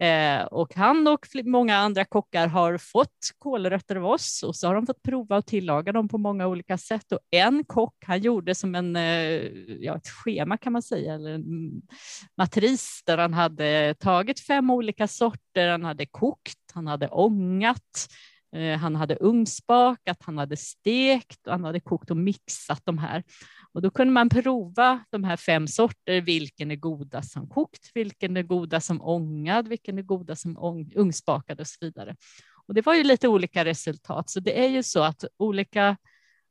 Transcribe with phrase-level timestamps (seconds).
[0.00, 4.74] Eh, och han och många andra kockar har fått kålrötter av oss och så har
[4.74, 7.12] de fått prova att tillaga dem på många olika sätt.
[7.12, 9.42] Och en kock, han gjorde som en, eh,
[9.80, 11.72] ja, ett schema kan man säga, eller en
[12.36, 18.08] matris där han hade tagit fem olika sorter, han hade kokt, han hade ångat,
[18.52, 23.22] Eh, han hade ugnsbakat, han hade stekt och han hade kokt och mixat de här.
[23.72, 28.36] Och då kunde man prova de här fem sorter, vilken är godast som kokt, vilken
[28.36, 32.16] är godast som ångad, vilken är godast som ugnsbakad och så vidare.
[32.66, 35.96] Och det var ju lite olika resultat, så det är ju så att olika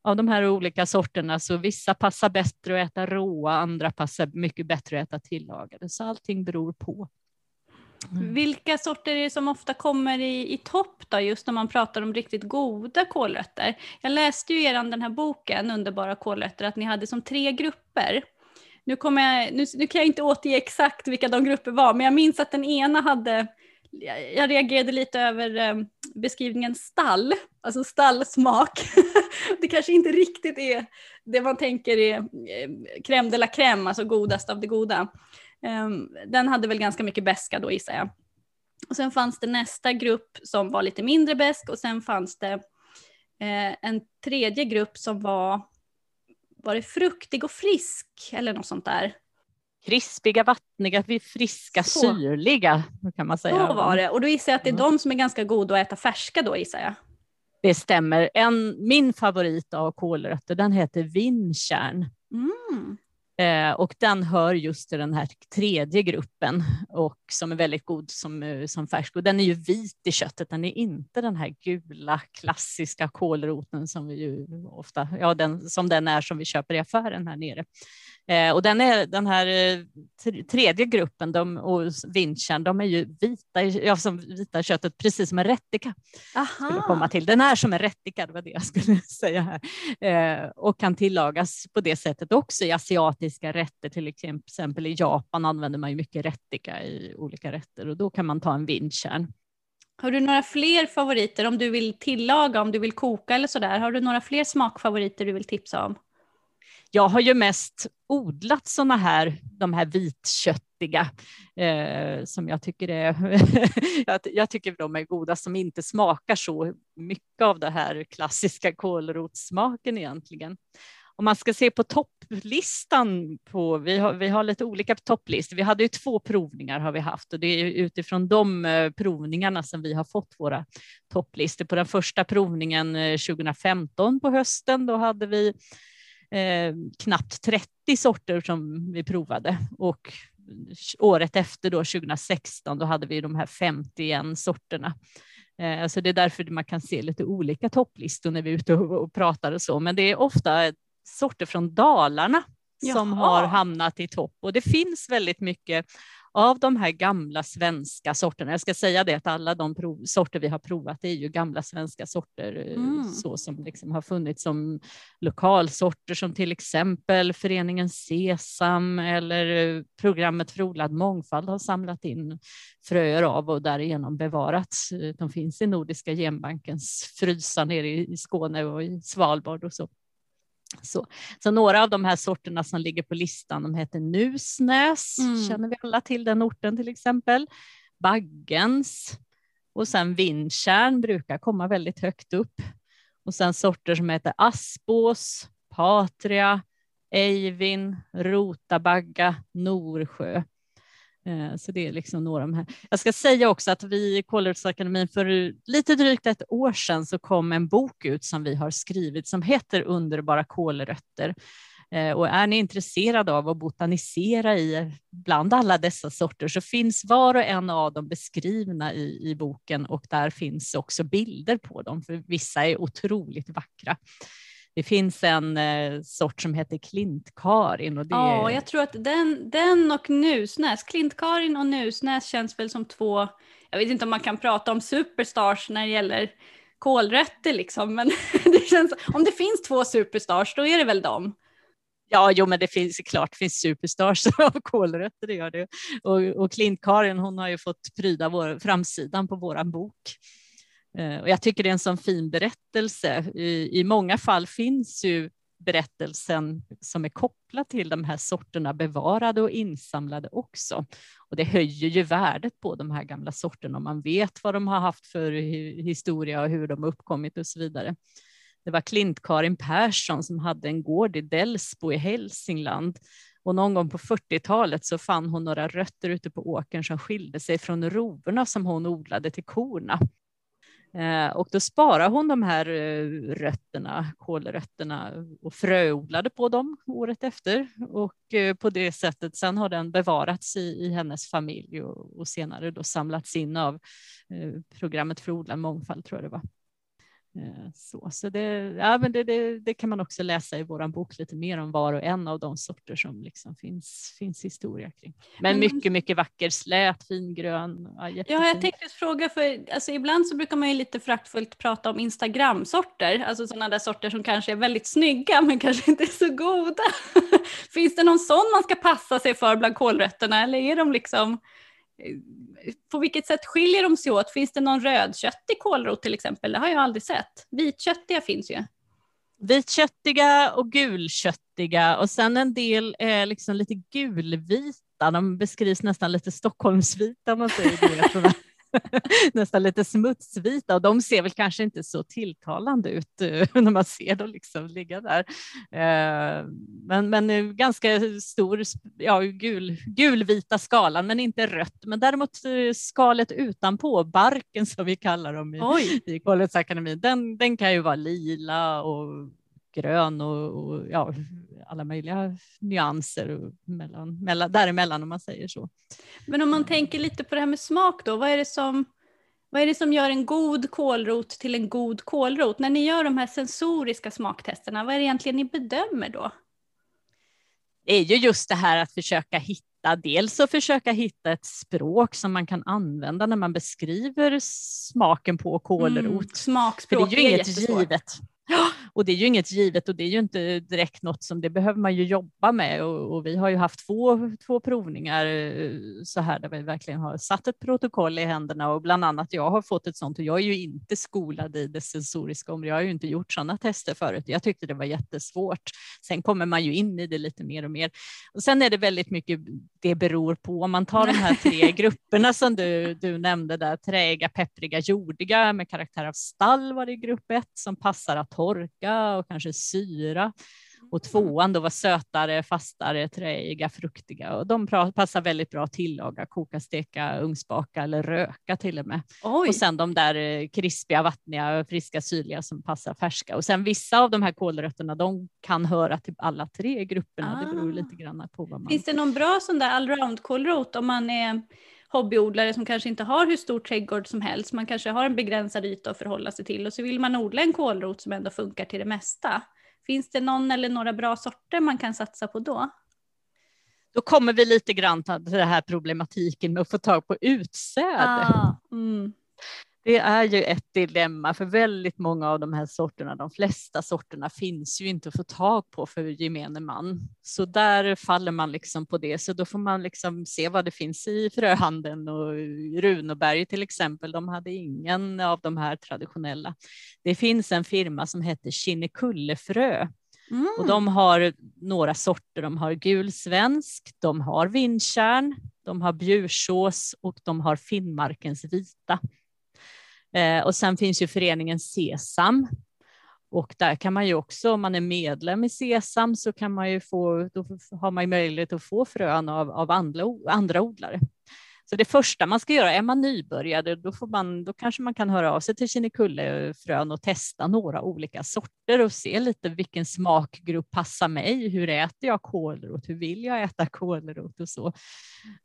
[0.02, 4.68] av de här olika sorterna, så vissa passar bättre att äta råa, andra passar mycket
[4.68, 7.10] bättre att äta tillagade, så allting beror på.
[8.12, 8.34] Mm.
[8.34, 12.02] Vilka sorter är det som ofta kommer i, i topp då, just när man pratar
[12.02, 13.78] om riktigt goda kålrötter?
[14.02, 18.24] Jag läste ju er den här boken, Underbara kålrötter, att ni hade som tre grupper.
[18.84, 22.04] Nu, kommer jag, nu, nu kan jag inte återge exakt vilka de grupper var, men
[22.04, 23.48] jag minns att den ena hade
[24.36, 25.76] jag reagerade lite över eh,
[26.16, 28.80] beskrivningen stall, alltså stallsmak.
[29.62, 30.86] det kanske inte riktigt är
[31.26, 32.70] det man tänker är eh,
[33.04, 35.08] crème de la crème, alltså godast av det goda.
[35.68, 38.10] Um, den hade väl ganska mycket beska då gissar jag.
[38.90, 42.54] Och sen fanns det nästa grupp som var lite mindre besk och sen fanns det
[43.40, 45.62] eh, en tredje grupp som var,
[46.58, 49.16] var det fruktig och frisk eller något sånt där.
[49.86, 52.00] Krispiga, vattniga, friska, så.
[52.00, 52.84] syrliga
[53.16, 53.68] kan man säga.
[53.68, 54.92] Så var det och då gissar jag att det är mm.
[54.92, 56.94] de som är ganska goda att äta färska då gissar jag.
[57.62, 58.30] Det stämmer.
[58.34, 62.06] En, min favorit av kålrötter den heter vinkärn.
[62.32, 62.98] Mm.
[63.40, 68.12] Eh, och den hör just till den här tredje gruppen och som är väldigt god
[68.12, 69.16] som, eh, som färsk.
[69.16, 73.88] Och den är ju vit i köttet, den är inte den här gula klassiska kålroten
[73.88, 77.36] som vi ju ofta, ja den, som den är som vi köper i affären här
[77.36, 77.66] nere.
[78.30, 83.06] Eh, och den, är, den här eh, tredje gruppen de, och vinchan, de är ju
[83.20, 85.94] vita, ja, som vita köttet, precis som en rättika.
[86.56, 87.26] Skulle komma till.
[87.26, 90.44] Den är som en rättika, det var det jag skulle säga här.
[90.44, 95.46] Eh, och kan tillagas på det sättet också i asiatiska rätter, till exempel i Japan
[95.46, 99.34] använder man ju mycket rättika i olika rätter och då kan man ta en vinchan.
[100.02, 103.80] Har du några fler favoriter om du vill tillaga, om du vill koka eller sådär?
[103.80, 105.96] Har du några fler smakfavoriter du vill tipsa om?
[106.92, 111.12] Jag har ju mest odlat sådana här, de här vitköttiga
[111.56, 113.16] eh, som jag tycker är,
[114.36, 119.98] jag, tycker de är goda som inte smakar så mycket av den här klassiska kålrotssmaken
[119.98, 120.58] egentligen.
[121.16, 125.56] Om man ska se på topplistan på, vi har, vi har lite olika topplistor.
[125.56, 129.64] Vi hade ju två provningar har vi haft och det är utifrån de eh, provningarna
[129.64, 130.66] som vi har fått våra
[131.14, 131.66] topplistor.
[131.66, 135.54] På den första provningen eh, 2015 på hösten, då hade vi
[136.32, 140.14] eh, knappt 30 sorter som vi provade och
[141.00, 144.96] året efter då 2016 då hade vi de här 51 sorterna.
[145.62, 148.74] Eh, så det är därför man kan se lite olika topplistor när vi är ute
[148.74, 152.44] och, och pratar och så, men det är ofta sorter från Dalarna
[152.80, 152.94] Jaha.
[152.94, 155.86] som har hamnat i topp och det finns väldigt mycket
[156.40, 158.52] av de här gamla svenska sorterna.
[158.52, 161.64] Jag ska säga det att alla de prov, sorter vi har provat är ju gamla
[161.64, 163.04] svenska sorter eh, mm.
[163.04, 164.80] så som liksom har funnits som
[165.22, 172.40] lokalsorter som till exempel föreningen Sesam eller eh, programmet för odlad mångfald har samlat in
[172.86, 174.90] fröer av och därigenom bevarats.
[175.18, 179.90] De finns i Nordiska genbankens frysar nere i Skåne och i Svalbard och så.
[180.82, 181.08] Så,
[181.44, 185.48] så några av de här sorterna som ligger på listan, de heter Nusnäs, mm.
[185.48, 187.48] känner vi alla till den orten till exempel.
[188.00, 189.20] Baggens
[189.74, 192.54] och sen Vindtjärn brukar komma väldigt högt upp.
[193.26, 196.62] Och sen sorter som heter Aspås, Patria,
[197.12, 200.44] Eivin, Rotabagga, Norsjö.
[201.26, 202.66] Eh, så det är liksom några av de här.
[202.90, 207.20] Jag ska säga också att vi i Kålrötsakademin för lite drygt ett år sedan så
[207.20, 211.36] kom en bok ut som vi har skrivit som heter Underbara kålrötter.
[211.92, 217.06] Eh, och är ni intresserade av att botanisera i bland alla dessa sorter så finns
[217.06, 221.82] var och en av dem beskrivna i, i boken och där finns också bilder på
[221.82, 223.98] dem, för vissa är otroligt vackra.
[224.76, 227.98] Det finns en eh, sort som heter klintkarin.
[227.98, 232.70] Och det ja, jag tror att den, den och Nusnäs, klintkarin och Nusnäs känns väl
[232.70, 233.28] som två,
[233.70, 236.32] jag vet inte om man kan prata om superstars när det gäller
[236.80, 238.12] kålrötter liksom, men
[238.44, 241.36] det känns, om det finns två superstars då är det väl dem.
[242.12, 245.68] Ja, jo, men det finns klart det finns superstars av kålrötter, det gör det.
[246.04, 249.96] Och, och Klint-Karin, hon har ju fått pryda vår, framsidan på våran bok.
[250.98, 253.32] Eh, och jag tycker det är en sån fin berättelse.
[253.36, 255.30] I, I många fall finns ju
[255.60, 260.86] berättelsen som är kopplad till de här sorterna bevarade och insamlade också.
[261.30, 264.68] Och det höjer ju värdet på de här gamla sorterna om man vet vad de
[264.68, 265.32] har haft för
[265.82, 267.96] historia och hur de har uppkommit och så vidare.
[268.66, 273.00] Det var Klint-Karin Persson som hade en gård i Delsbo i Hälsingland
[273.44, 277.40] och någon gång på 40-talet så fann hon några rötter ute på åkern som skilde
[277.40, 280.00] sig från rovorna som hon odlade till korna.
[280.94, 283.06] Eh, och då sparade hon de här eh,
[283.36, 287.68] rötterna, kålrötterna och fröodlade på dem året efter.
[287.90, 292.28] Och eh, på det sättet sen har den bevarats i, i hennes familj och, och
[292.28, 293.76] senare då samlats in av
[294.30, 296.42] eh, programmet för odlad mångfald tror jag det var.
[297.36, 300.88] Eh, så, så det, ja, men det, det, det, kan man också läsa i vår
[300.88, 304.92] bok lite mer om var och en av de sorter som liksom finns, finns historia
[304.92, 305.14] kring.
[305.40, 305.60] Men mm.
[305.60, 307.90] mycket, mycket vacker, slät, fingrön.
[307.98, 311.90] Ja, ja, jag tänkte fråga, för alltså, ibland så brukar man ju lite föraktfullt prata
[311.90, 316.08] om Instagram-sorter, alltså sådana där sorter som kanske är väldigt snygga men kanske inte är
[316.08, 316.84] så goda.
[317.74, 321.40] finns det någon sån man ska passa sig för bland kålrötterna eller är de liksom
[322.92, 324.32] på vilket sätt skiljer de sig åt?
[324.32, 326.52] Finns det någon rödköttig kålrot till exempel?
[326.52, 327.48] Det har jag aldrig sett.
[327.52, 328.64] Vitköttiga finns ju.
[329.42, 335.12] Vitköttiga och gulköttiga och sen en del är liksom lite gulvita.
[335.12, 338.34] De beskrivs nästan lite Stockholmsvita om man säger det.
[339.34, 343.86] nästan lite smutsvita och de ser väl kanske inte så tilltalande ut eh, när man
[343.86, 345.20] ser dem liksom ligga där.
[345.72, 346.46] Eh,
[346.86, 348.62] men, men ganska stor,
[348.98, 351.86] ja, gul, gulvita skalan, men inte rött.
[351.86, 356.02] Men däremot eh, skalet utanpå, barken som vi kallar dem i, Oj.
[356.06, 359.30] i Kolhetsakademin, den, den kan ju vara lila och
[359.72, 361.14] grön och, och ja,
[361.68, 365.70] alla möjliga nyanser mellan, mellan, däremellan om man säger så.
[366.26, 368.86] Men om man tänker lite på det här med smak då, vad är det som,
[369.50, 372.60] vad är det som gör en god kålrot till en god kålrot?
[372.60, 376.32] När ni gör de här sensoriska smaktesterna, vad är det egentligen ni bedömer då?
[377.86, 382.16] Det är ju just det här att försöka hitta, dels att försöka hitta ett språk
[382.16, 386.06] som man kan använda när man beskriver smaken på kålrot.
[386.06, 388.20] Mm, smakspråk För det är ju inget givet.
[388.94, 391.50] Och det är ju inget givet och det är ju inte direkt något som det
[391.50, 395.72] behöver man ju jobba med och, och vi har ju haft två, två provningar eh,
[396.04, 399.50] så här där vi verkligen har satt ett protokoll i händerna och bland annat jag
[399.50, 402.70] har fått ett sånt och jag är ju inte skolad i det sensoriska området.
[402.70, 404.24] Jag har ju inte gjort sådana tester förut.
[404.28, 405.70] Jag tyckte det var jättesvårt.
[406.08, 407.92] Sen kommer man ju in i det lite mer och mer.
[408.34, 409.40] Och sen är det väldigt mycket
[409.80, 410.62] det beror på.
[410.62, 415.54] Om man tar de här tre grupperna som du, du nämnde där, träiga, peppriga, jordiga
[415.54, 419.54] med karaktär av stall var det i grupp ett som passar att torka och kanske
[419.54, 420.34] syra.
[420.92, 426.26] Och tvåan då var sötare, fastare, träiga, fruktiga och de passar väldigt bra att tillaga,
[426.26, 429.02] koka, steka, ugnsbaka eller röka till och med.
[429.24, 429.50] Oj.
[429.50, 433.36] Och sen de där eh, krispiga, vattniga, friska, syrliga som passar färska.
[433.36, 437.38] Och sen vissa av de här kålrötterna, de kan höra till alla tre grupperna.
[437.38, 437.46] Ah.
[437.46, 437.74] Det beror ah.
[437.74, 438.70] lite grann på vad man...
[438.70, 441.42] Finns det någon bra sån där allround kålrot om man är
[441.92, 444.54] hobbyodlare som kanske inte har hur stor trädgård som helst.
[444.54, 447.42] Man kanske har en begränsad yta att förhålla sig till och så vill man odla
[447.42, 449.42] en kålrot som ändå funkar till det mesta.
[449.86, 452.70] Finns det någon eller några bra sorter man kan satsa på då?
[453.94, 457.98] Då kommer vi lite grann till den här problematiken med att få tag på utsäde.
[458.00, 459.14] Ah, mm.
[459.84, 463.16] Det är ju ett dilemma för väldigt många av de här sorterna.
[463.16, 467.00] De flesta sorterna finns ju inte att få tag på för gemene man.
[467.22, 469.18] Så där faller man liksom på det.
[469.18, 472.34] Så då får man liksom se vad det finns i fröhandeln och
[472.82, 474.12] Runoberg till exempel.
[474.12, 476.56] De hade ingen av de här traditionella.
[477.04, 479.88] Det finns en firma som heter Kinnekullefrö
[480.32, 480.48] Mm.
[480.60, 482.42] Och de har några sorter.
[482.42, 489.00] De har gul svensk, de har vindkärn, de har bjursås och de har Finnmarkens vita.
[490.14, 492.48] Eh, och sen finns ju föreningen Sesam.
[493.32, 496.72] Och där kan man ju också, om man är medlem i Sesam, så kan man
[496.72, 497.46] ju få, då
[497.82, 501.00] har man ju möjlighet att få frön av, av andra, andra odlare.
[501.70, 504.94] Så det första man ska göra, är man nybörjare, då, får man, då kanske man
[504.94, 509.86] kan höra av sig till Kinnekullefrön och testa några olika sorter och se lite vilken
[509.86, 511.50] smakgrupp passar mig.
[511.50, 512.90] Hur äter jag kålrot?
[512.90, 514.74] Hur vill jag äta kålrot och så?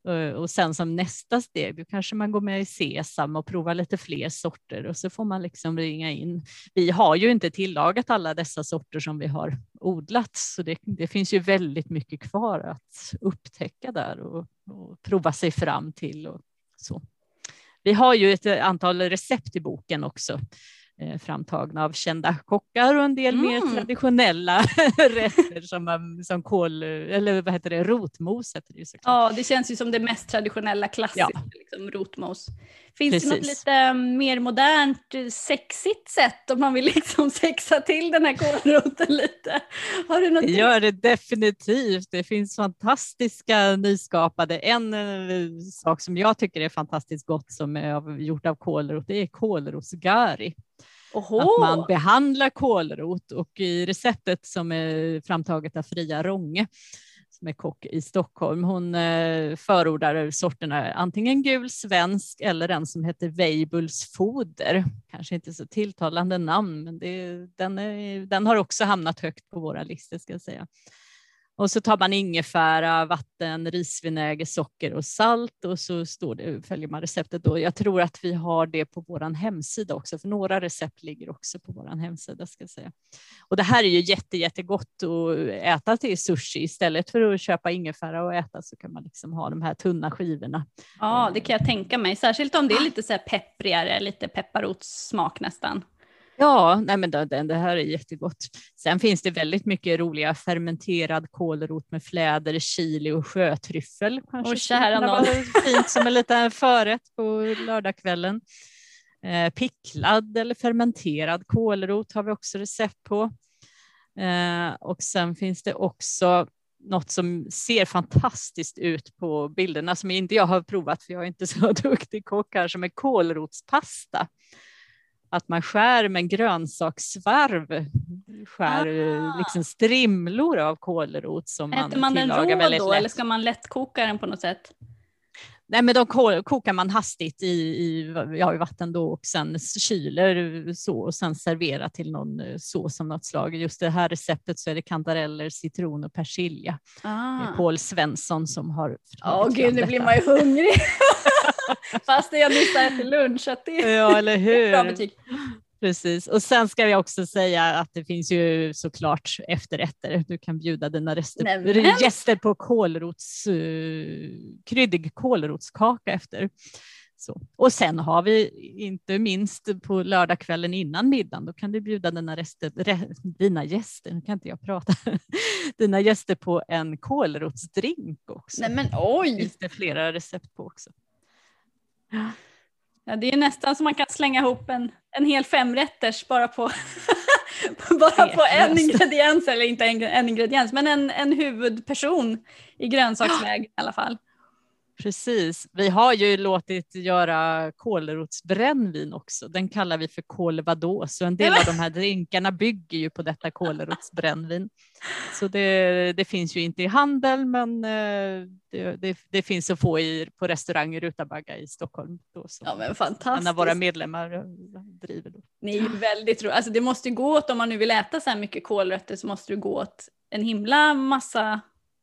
[0.08, 3.74] Eh, och sen som nästa steg, då kanske man går med i Sesam och provar
[3.74, 6.44] lite fler sorter och så får man liksom ringa in.
[6.74, 11.06] Vi har ju inte tillagat alla dessa sorter som vi har odlat, så det, det
[11.06, 16.40] finns ju väldigt mycket kvar att upptäcka där och, och prova sig fram till och
[16.76, 17.02] så.
[17.82, 20.40] Vi har ju ett antal recept i boken också eh,
[21.22, 23.46] framtagna av kända kockar och en del mm.
[23.46, 24.58] mer traditionella
[24.98, 29.30] rätter som, som kål, eller vad heter det, rotmos heter det såklart.
[29.30, 31.42] Ja, det känns ju som det mest traditionella klassiska, ja.
[31.54, 32.46] liksom, rotmos.
[32.98, 33.30] Finns Precis.
[33.30, 38.24] det något lite mm, mer modernt, sexigt sätt om man vill liksom sexa till den
[38.24, 39.60] här kålroten lite?
[40.08, 42.10] Har du något det gör det definitivt.
[42.10, 44.58] Det finns fantastiska nyskapade.
[44.58, 49.22] En eh, sak som jag tycker är fantastiskt gott som är gjort av kålrot, det
[49.22, 50.54] är kålrotsgari.
[51.14, 51.40] Oho.
[51.40, 56.66] Att man behandlar kålrot och i receptet som är framtaget av Fria Ronge
[57.30, 58.64] som är kock i Stockholm.
[58.64, 64.84] Hon eh, förordar sorterna antingen gul svensk eller den som heter Weibulls foder.
[65.10, 69.60] Kanske inte så tilltalande namn, men det, den, är, den har också hamnat högt på
[69.60, 70.66] våra listor ska jag säga.
[71.56, 76.88] Och så tar man ingefära, vatten, risvinäger, socker och salt och så står det, följer
[76.88, 77.44] man receptet.
[77.44, 77.58] Då.
[77.58, 81.58] Jag tror att vi har det på vår hemsida också, för några recept ligger också
[81.58, 82.46] på vår hemsida.
[82.46, 82.92] Ska säga.
[83.48, 86.62] Och det här är ju jätte, jättegott att äta till sushi.
[86.62, 90.10] Istället för att köpa ingefära och äta så kan man liksom ha de här tunna
[90.10, 90.66] skivorna.
[91.00, 92.16] Ja, det kan jag tänka mig.
[92.16, 95.84] Särskilt om det är lite så här pepprigare, lite pepparrotssmak nästan.
[96.36, 98.36] Ja, nej men det, det här är jättegott.
[98.76, 104.20] Sen finns det väldigt mycket roliga fermenterad kålrot med fläder, chili och sjötryffel.
[104.30, 105.24] Kanske och kära någon.
[105.64, 108.40] Fint som en liten förrätt på lördagskvällen.
[109.24, 113.22] Eh, picklad eller fermenterad kålrot har vi också recept på.
[114.20, 116.46] Eh, och sen finns det också
[116.84, 121.26] något som ser fantastiskt ut på bilderna som inte jag har provat för jag är
[121.26, 124.28] inte så duktig kock här som är kålrotspasta.
[125.34, 127.86] Att man skär med en grönsakssvarv,
[128.46, 129.38] skär ah.
[129.38, 132.98] liksom strimlor av kålrot som Äter man, man den rå då lätt.
[132.98, 134.72] eller ska man lättkoka den på något sätt?
[135.68, 136.06] Nej, men de
[136.42, 141.34] kokar man hastigt i, i, ja, i vatten då och sen kyler så och sen
[141.34, 143.54] serverar till någon eh, sås av något slag.
[143.54, 146.78] Just det här receptet så är det kantareller, citron och persilja.
[147.02, 147.38] Ah.
[147.38, 148.98] Det är Paul Svensson som har.
[149.24, 150.74] Åh oh, gud, nu blir man ju hungrig.
[152.06, 153.48] Fast jag nyss ätit lunch.
[153.48, 154.70] Att det ja, eller hur.
[154.70, 155.10] Bra betyg.
[155.80, 160.24] Precis, och sen ska jag också säga att det finns ju såklart efterrätter.
[160.28, 164.30] Du kan bjuda dina rester, gäster på kålrots, uh,
[164.64, 166.50] kryddig kålrotskaka efter.
[167.16, 167.40] Så.
[167.56, 168.48] Och sen har vi
[168.84, 174.12] inte minst på lördagskvällen innan middagen, då kan du bjuda dina, rester, re, dina gäster,
[174.12, 174.94] nu kan inte jag prata,
[175.78, 178.60] dina gäster på en kålrotsdrink också.
[178.60, 179.30] Nej men oj!
[179.30, 180.90] Det finns det flera recept på också.
[183.04, 186.70] Ja, det är nästan som man kan slänga ihop en, en hel femrätters bara på,
[188.00, 192.38] bara på en ingrediens, eller inte en, en ingrediens, men en, en huvudperson
[192.78, 194.18] i grönsaksväg i alla fall.
[195.02, 195.66] Precis.
[195.72, 199.48] Vi har ju låtit göra kålrotsbrännvin också.
[199.48, 201.16] Den kallar vi för kålvados.
[201.16, 204.70] Så en del av de här drinkarna bygger ju på detta kålrotsbrännvin.
[205.32, 209.80] Så det, det, finns ju inte i handel, men eh, det, det, det finns att
[209.80, 212.18] få i, på restauranger Rutabagga i Stockholm.
[212.34, 213.48] Då, ja, men fantastiskt.
[213.48, 214.42] Av våra medlemmar eh,
[214.80, 215.30] driver.
[215.30, 215.40] Då.
[215.60, 216.56] Ni är väldigt roligt.
[216.56, 219.16] Alltså det måste ju gå åt, om man nu vill äta så här mycket kålrötter
[219.16, 221.60] så måste det gå åt en himla massa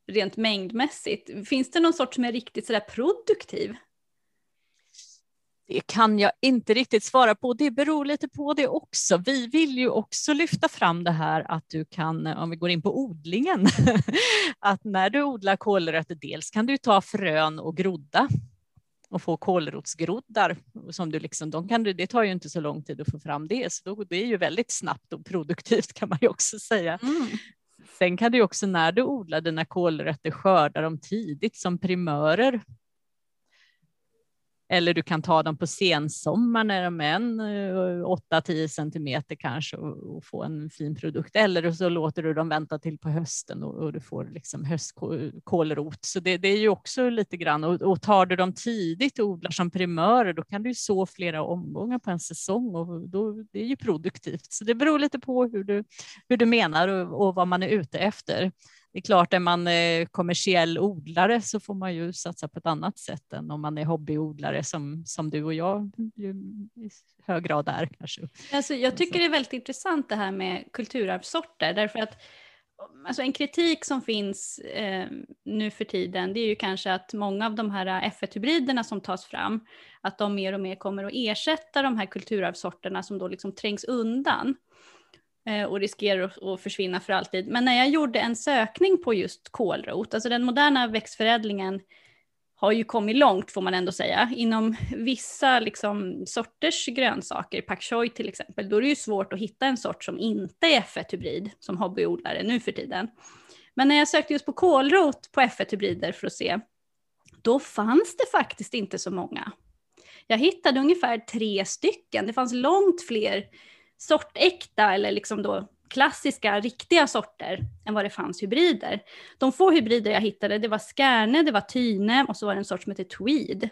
[0.08, 1.48] rent mängdmässigt.
[1.48, 3.76] Finns det någon sort som är riktigt sådär produktiv?
[5.68, 7.54] Det kan jag inte riktigt svara på.
[7.54, 9.18] Det beror lite på det också.
[9.18, 12.82] Vi vill ju också lyfta fram det här att du kan, om vi går in
[12.82, 13.68] på odlingen,
[14.60, 18.28] att när du odlar kålrötter, dels kan du ta frön och grodda
[19.10, 20.58] och få kålrotsgroddar.
[20.90, 23.48] Som du liksom, de kan det tar ju inte så lång tid att få fram
[23.48, 27.00] det, så då, det är ju väldigt snabbt och produktivt kan man ju också säga.
[27.02, 27.28] Mm.
[27.86, 32.62] Sen kan du också när du odlar dina kålrötter skörda dem tidigt som primörer
[34.72, 39.78] eller du kan ta dem på sensommar när de är en eh, 8-10 centimeter kanske
[39.78, 41.36] och, och, få en fin produkt.
[41.36, 46.06] Eller så låter du dem vänta till på hösten och, och du får liksom höstkålrot.
[46.06, 49.28] Så det, det, är ju också lite grann och, och tar du dem tidigt och
[49.28, 53.62] odlar som primörer då kan du så flera omgångar på en säsong och då, det
[53.62, 54.54] är ju produktivt.
[54.54, 55.84] Så det beror lite på hur du,
[56.30, 58.52] hur du menar och, och vad man är ute efter
[58.94, 62.66] det är klart, är man eh, kommersiell odlare så får man ju satsa på ett
[62.66, 65.92] annat sätt än om man är hobbyodlare som, som du och jag
[66.78, 66.90] i
[67.26, 67.90] hög grad är.
[67.98, 68.22] Kanske.
[68.54, 72.22] Alltså, jag tycker det är väldigt intressant det här med kulturarvssorter därför att
[73.08, 75.08] alltså en kritik som finns eh,
[75.46, 79.26] nu för tiden det är ju kanske att många av de här F1-hybriderna som tas
[79.26, 79.66] fram
[80.02, 83.84] att de mer och mer kommer att ersätta de här kulturarvssorterna som då liksom trängs
[83.84, 84.56] undan.
[85.46, 87.48] Eh, och riskerar att försvinna för alltid.
[87.48, 91.82] Men när jag gjorde en sökning på just kålrot, alltså den moderna växtförädlingen
[92.56, 94.32] har ju kommit långt får man ändå säga.
[94.36, 99.40] Inom vissa liksom, sorters grönsaker, pak choi till exempel, då är det ju svårt att
[99.40, 103.08] hitta en sort som inte är F1-hybrid som hobbyodlare nu för tiden.
[103.74, 106.60] Men när jag sökte just på kålrot på F1-hybrider för att se,
[107.42, 109.52] då fanns det faktiskt inte så många.
[110.28, 113.46] Jag hittade ungefär tre stycken, det fanns långt fler
[114.02, 119.02] sortäkta eller liksom då klassiska, riktiga sorter än vad det fanns hybrider.
[119.38, 122.60] De få hybrider jag hittade, det var Skärne, det var Tyne och så var det
[122.60, 123.70] en sort som hette Tweed.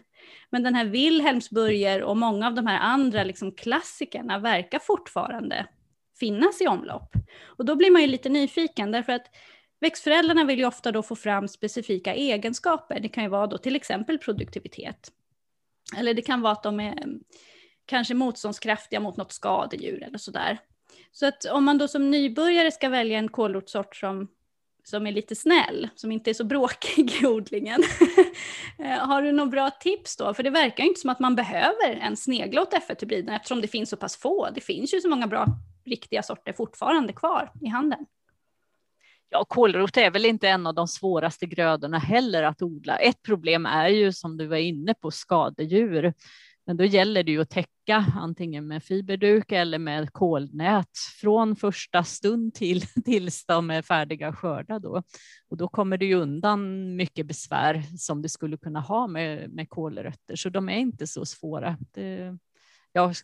[0.50, 5.66] Men den här Wilhelmsburger och många av de här andra liksom klassikerna verkar fortfarande
[6.20, 7.12] finnas i omlopp.
[7.46, 9.26] Och då blir man ju lite nyfiken därför att
[9.82, 13.00] växtförädlarna vill ju ofta då få fram specifika egenskaper.
[13.00, 15.12] Det kan ju vara då till exempel produktivitet.
[15.98, 17.04] Eller det kan vara att de är
[17.90, 20.60] kanske motståndskraftiga mot något skadedjur eller sådär.
[21.12, 24.28] Så att om man då som nybörjare ska välja en kålrotssort som,
[24.84, 27.84] som är lite snäll, som inte är så bråkig i odlingen,
[28.80, 30.34] eh, har du några bra tips då?
[30.34, 33.68] För det verkar ju inte som att man behöver en snegla åt F1-hybriden eftersom det
[33.68, 34.50] finns så pass få.
[34.56, 35.46] Det finns ju så många bra
[35.86, 38.06] riktiga sorter fortfarande kvar i handeln.
[39.30, 42.98] Ja, kålrot är väl inte en av de svåraste grödorna heller att odla.
[42.98, 46.14] Ett problem är ju som du var inne på skadedjur.
[46.70, 52.04] Men då gäller det ju att täcka antingen med fiberduk eller med kolnät från första
[52.04, 55.04] stund till tills de är färdiga att skörda då.
[55.50, 59.70] Och då kommer det ju undan mycket besvär som det skulle kunna ha med, med
[59.70, 61.78] kolrötter, så de är inte så svåra.
[61.92, 62.38] Det,
[62.94, 63.16] jag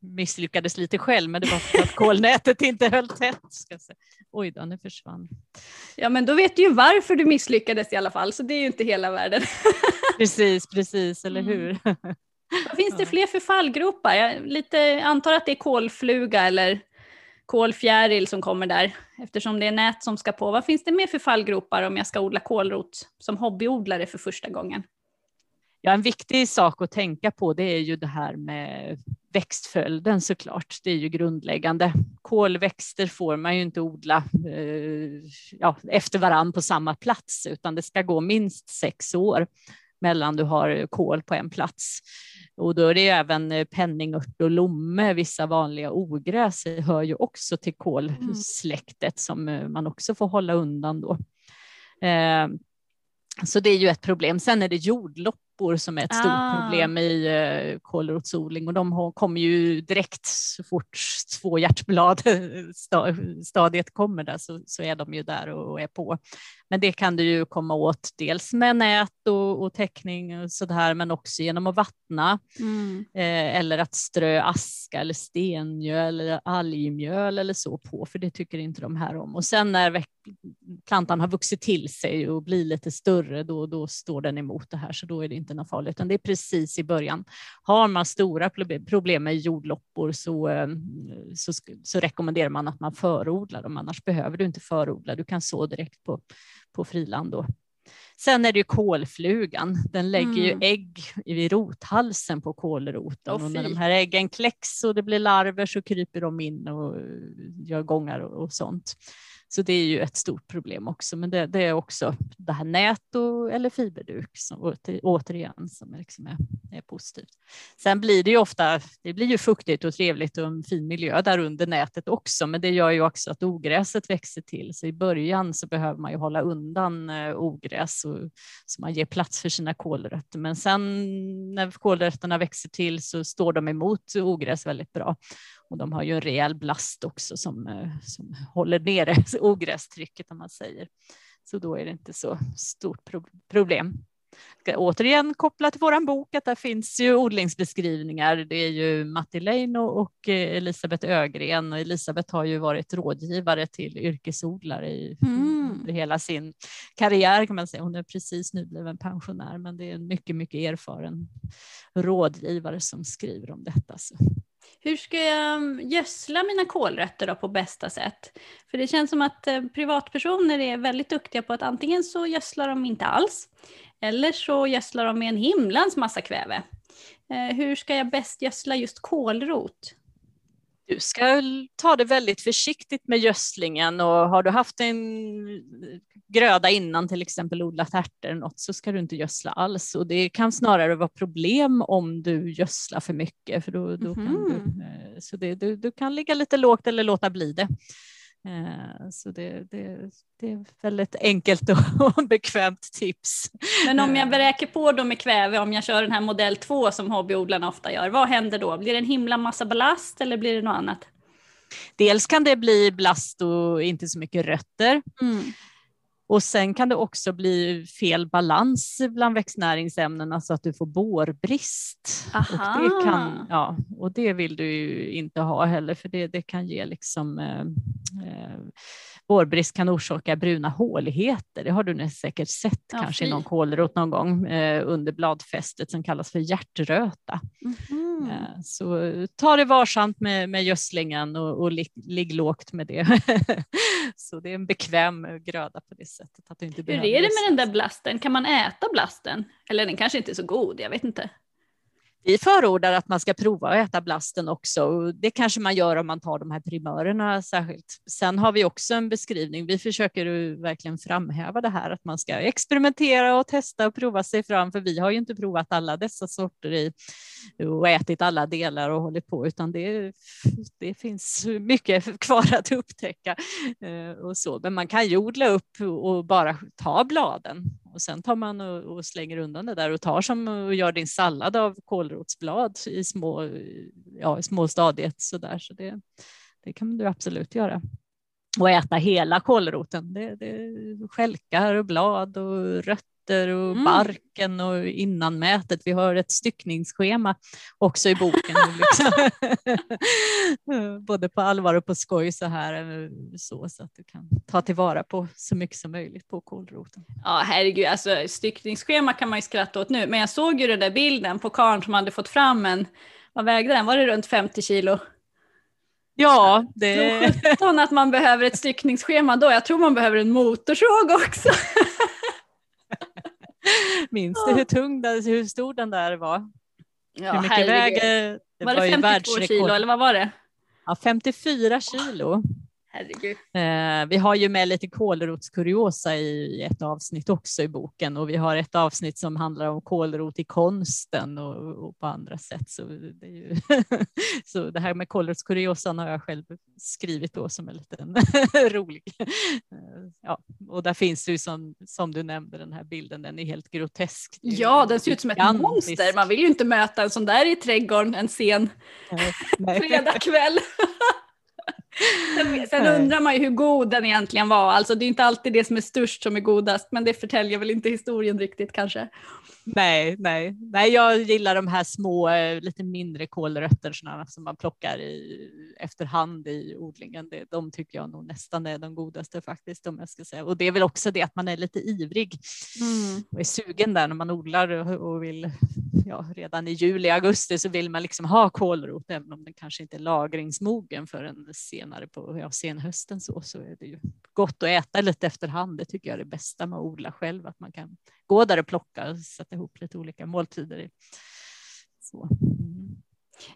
[0.00, 3.40] misslyckades lite själv, men det var för att kolnätet inte höll tätt.
[3.50, 3.96] Ska säga.
[4.32, 5.28] Oj då, nu försvann.
[5.96, 8.60] Ja, men då vet du ju varför du misslyckades i alla fall, så det är
[8.60, 9.42] ju inte hela världen.
[10.18, 11.52] precis, precis, eller mm.
[11.52, 11.78] hur?
[11.84, 12.14] Mm.
[12.68, 14.14] Vad finns det fler för fallgropar?
[14.14, 16.80] Jag lite, antar att det är kolfluga eller
[17.46, 20.50] kolfjäril som kommer där, eftersom det är nät som ska på.
[20.50, 24.50] Vad finns det mer för fallgropar om jag ska odla kålrot som hobbyodlare för första
[24.50, 24.82] gången?
[25.80, 28.98] Ja, en viktig sak att tänka på det är ju det här med
[29.32, 30.76] växtföljden såklart.
[30.84, 31.92] Det är ju grundläggande.
[32.22, 37.82] Kolväxter får man ju inte odla eh, ja, efter varann på samma plats, utan det
[37.82, 39.46] ska gå minst sex år
[40.02, 41.98] mellan du har kol på en plats.
[42.56, 47.74] Och då är det även penningört och lomme, vissa vanliga ogräs hör ju också till
[47.74, 49.12] kolsläktet mm.
[49.16, 51.12] som man också får hålla undan då.
[52.06, 52.48] Eh,
[53.44, 54.40] så det är ju ett problem.
[54.40, 56.60] Sen är det jordlopp läppor som är ett stort ah.
[56.60, 60.98] problem i uh, kålrotsodling och de kommer ju direkt så fort
[61.40, 62.22] två hjärtblad
[63.44, 66.18] stadiet kommer där så, så är de ju där och, är på.
[66.70, 70.94] Men det kan du ju komma åt dels med nät och, och täckning och sådär
[70.94, 73.04] men också genom att vattna mm.
[73.14, 78.58] eh, eller att strö aska eller stenmjöl eller algmjöl eller så på för det tycker
[78.58, 79.36] inte de här om.
[79.36, 79.90] Och sen när
[80.86, 84.76] plantan har vuxit till sig och blir lite större då, då står den emot det
[84.76, 87.24] här så då är det inte något farligt utan det är precis i början.
[87.62, 88.50] Har man stora
[88.86, 90.68] problem med jordloppor så, eh,
[91.36, 95.16] så, så rekommenderar man att man förodlar dem annars behöver du inte förodla.
[95.16, 96.20] Du kan så direkt på,
[96.72, 97.46] på friland då.
[98.16, 99.76] Sen är det ju kolflugan.
[99.92, 100.44] Den lägger mm.
[100.44, 105.02] ju ägg i rothalsen på kålroten oh, och när de här äggen kläcks och det
[105.02, 106.96] blir larver så kryper de in och
[107.66, 108.96] gör gångar och, och sånt.
[109.54, 112.64] Så det är ju ett stort problem också, men det, det är också det här
[112.64, 116.36] nät och, eller fiberduk som åter, återigen som liksom är,
[116.76, 117.28] är positivt.
[117.82, 121.22] Sen blir det ju ofta, det blir ju fuktigt och trevligt och en fin miljö
[121.22, 124.74] där under nätet också, men det gör ju också att ogräset växer till.
[124.74, 128.18] Så i början så behöver man ju hålla undan eh, ogräs och,
[128.66, 130.38] så man ger plats för sina kolrötter.
[130.38, 130.82] Men sen
[131.54, 135.16] när kolrötterna växer till så står de emot ogräs väldigt bra
[135.72, 140.38] och de har ju en rejäl blast också som, eh, som håller nere ogrästrycket om
[140.38, 140.88] man säger.
[141.44, 144.04] Så då är det inte så stort pro problem.
[144.56, 148.36] Jag ska återigen koppla till vår bok att där finns ju odlingsbeskrivningar.
[148.36, 153.66] Det är ju Matti Leino och eh, Elisabeth Ögren och Elisabeth har ju varit rådgivare
[153.66, 155.86] till yrkesodlare i mm.
[155.88, 156.54] hela sin
[156.94, 157.82] karriär kan man säga.
[157.82, 161.28] Hon är precis nybliven pensionär men det är en mycket, mycket erfaren
[161.94, 163.98] rådgivare som skriver om detta.
[163.98, 164.14] Så
[164.80, 168.38] hur ska jag mm, gödsla mina kolrötter då på bästa sätt?
[168.70, 172.68] För det känns som att eh, privatpersoner är väldigt duktiga på att antingen så gödslar
[172.68, 173.48] de inte alls,
[174.00, 176.62] eller så gödslar de med en himlans massa kväve.
[177.30, 179.94] Eh, hur ska jag bäst gödsla just kolrot?
[180.94, 181.42] Du ska
[181.76, 185.06] ta det väldigt försiktigt med gödslingen och har du haft en
[186.28, 189.94] gröda innan, till exempel odlat ärtor eller något, så ska du inte gödsla alls.
[189.94, 194.26] Och det kan snarare vara problem om du gödslar för mycket, för då, då mm.
[194.26, 194.80] kan du, mhm.
[194.80, 197.68] eh, så det, du, du kan ligga lite lågt eller låta bli det.
[198.44, 201.62] Eh, så det, det, det, är väldigt enkelt
[202.00, 203.50] och bekvämt tips.
[203.86, 206.90] Men om jag beräker på då med kväve, om jag kör den här modell 2
[206.90, 208.78] som hobbyodlarna ofta gör, vad händer då?
[208.78, 211.08] Blir det en himla massa ballast eller blir det något annat?
[211.96, 215.02] Dels kan det bli blast och inte så mycket rötter.
[215.20, 215.42] Mm.
[216.26, 222.30] Och sen kan det också bli fel balans bland växtnäringsämnena så att du får bårbrist.
[222.34, 226.42] Och det, kan, ja, och det vill du ju inte ha heller för det, det
[226.42, 227.64] kan ge liksom eh,
[228.26, 228.58] eh,
[229.28, 231.64] Vårbrist kan orsaka bruna håligheter.
[231.64, 235.90] Det har du säkert sett ja, kanske i någon kålrot någon gång eh, under bladfästet
[235.90, 237.40] som kallas för hjärtröta.
[237.90, 238.30] Mm.
[238.30, 238.96] Eh, så
[239.36, 243.06] ta det varsamt med, med gödslingen och, och ligg, ligg lågt med det.
[244.16, 246.44] så det är en bekväm gröda på det sättet.
[246.48, 248.18] Att du inte Hur är det med den där blasten?
[248.18, 249.44] Kan man äta blasten?
[249.70, 251.30] Eller den kanske inte är så god, jag vet inte.
[252.24, 255.12] Vi förordar att man ska prova att äta blasten också.
[255.12, 258.02] Det kanske man gör om man tar de här primörerna särskilt.
[258.10, 259.66] Sen har vi också en beskrivning.
[259.66, 264.42] Vi försöker verkligen framhäva det här att man ska experimentera och testa och prova sig
[264.42, 266.92] fram, för vi har ju inte provat alla dessa sorter i
[267.64, 270.12] och ätit alla delar och hållit på, utan det,
[270.78, 273.36] det finns mycket kvar att upptäcka
[273.80, 274.60] eh, och så.
[274.62, 278.96] Men man kan ju odla upp och bara ta bladen och sen tar man och,
[278.96, 283.04] och, slänger undan det där och tar som och gör din sallad av kålrotsblad i
[283.04, 283.48] små,
[284.20, 285.58] ja, i små stadiet så där.
[285.58, 286.00] Så det,
[286.64, 287.82] det kan du absolut göra.
[288.60, 290.14] Och äta hela kålroten.
[290.14, 290.74] Det, det
[291.10, 293.84] skälkar och blad och rött rötter och mm.
[293.84, 295.80] barken och innanmätet.
[295.84, 297.34] Vi har ett styckningsschema
[297.78, 298.56] också i boken.
[298.78, 299.30] Liksom.
[301.06, 305.02] Både på allvar och på skoj så här så, så att du kan ta tillvara
[305.02, 307.04] på så mycket som möjligt på kålroten.
[307.24, 310.80] Ja herregud, alltså styckningsschema kan man ju skratta åt nu, men jag såg ju den
[310.80, 312.86] där bilden på karln som hade fått fram en,
[313.32, 314.98] vad vägde den, var det runt 50 kilo?
[316.14, 317.32] Ja, det...
[317.58, 319.50] Tror att man behöver ett styckningsschema då.
[319.50, 321.48] Jag tror man behöver en motorsåg också.
[324.10, 326.50] Minns du hur tung, hur stor den där var?
[327.12, 328.38] Ja, hur mycket väger?
[328.58, 330.30] Det var, var det 52 kilo eller vad var det?
[330.86, 332.42] Ja, 54 kilo.
[332.94, 333.36] Herregud.
[333.54, 338.36] Eh, vi har ju med lite kålrotskuriosa i ett avsnitt också i boken och vi
[338.36, 342.70] har ett avsnitt som handlar om kålrot i konsten och, och på andra sätt.
[342.70, 343.56] Så det, ju
[344.44, 346.44] så det här med kålrotskuriosan har jag själv
[346.76, 348.16] skrivit då som en liten
[348.70, 349.02] rolig.
[349.18, 353.38] Eh, ja, och där finns det ju som, som du nämnde den här bilden, den
[353.38, 354.38] är helt grotesk.
[354.40, 356.14] Ja, den ser ut som ett monster.
[356.14, 358.70] Man vill ju inte möta en sån där i trädgården en sen
[359.78, 360.58] fredagkväll.
[362.70, 364.72] Sen, undrar man ju hur god den egentligen var.
[364.72, 367.58] Alltså det är inte alltid det som är störst som är godast, men det förtäljer
[367.58, 369.08] väl inte historien riktigt kanske.
[369.64, 374.98] Nej, nej, nej, jag gillar de här små, eh, lite mindre kålrötterna som man plockar
[374.98, 377.28] i efterhand i odlingen.
[377.28, 380.44] Det, de tycker jag nog nästan är de godaste faktiskt, om jag ska säga.
[380.44, 382.38] Och det är väl också det att man är lite ivrig
[382.80, 383.24] mm.
[383.30, 385.50] och är sugen där när man odlar och vill,
[386.06, 389.82] ja, redan i juli, augusti så vill man liksom ha kålrot, även om den kanske
[389.82, 393.98] inte är lagringsmogen förrän senare på ja, senhösten så, så är det ju
[394.32, 395.78] gott att äta lite efterhand.
[395.78, 397.96] Det tycker jag är det bästa med att odla själv, att man kan
[398.32, 400.90] gå där och plocka och sätta ihop lite olika måltider.
[402.00, 402.22] Så.
[402.22, 402.96] Mm.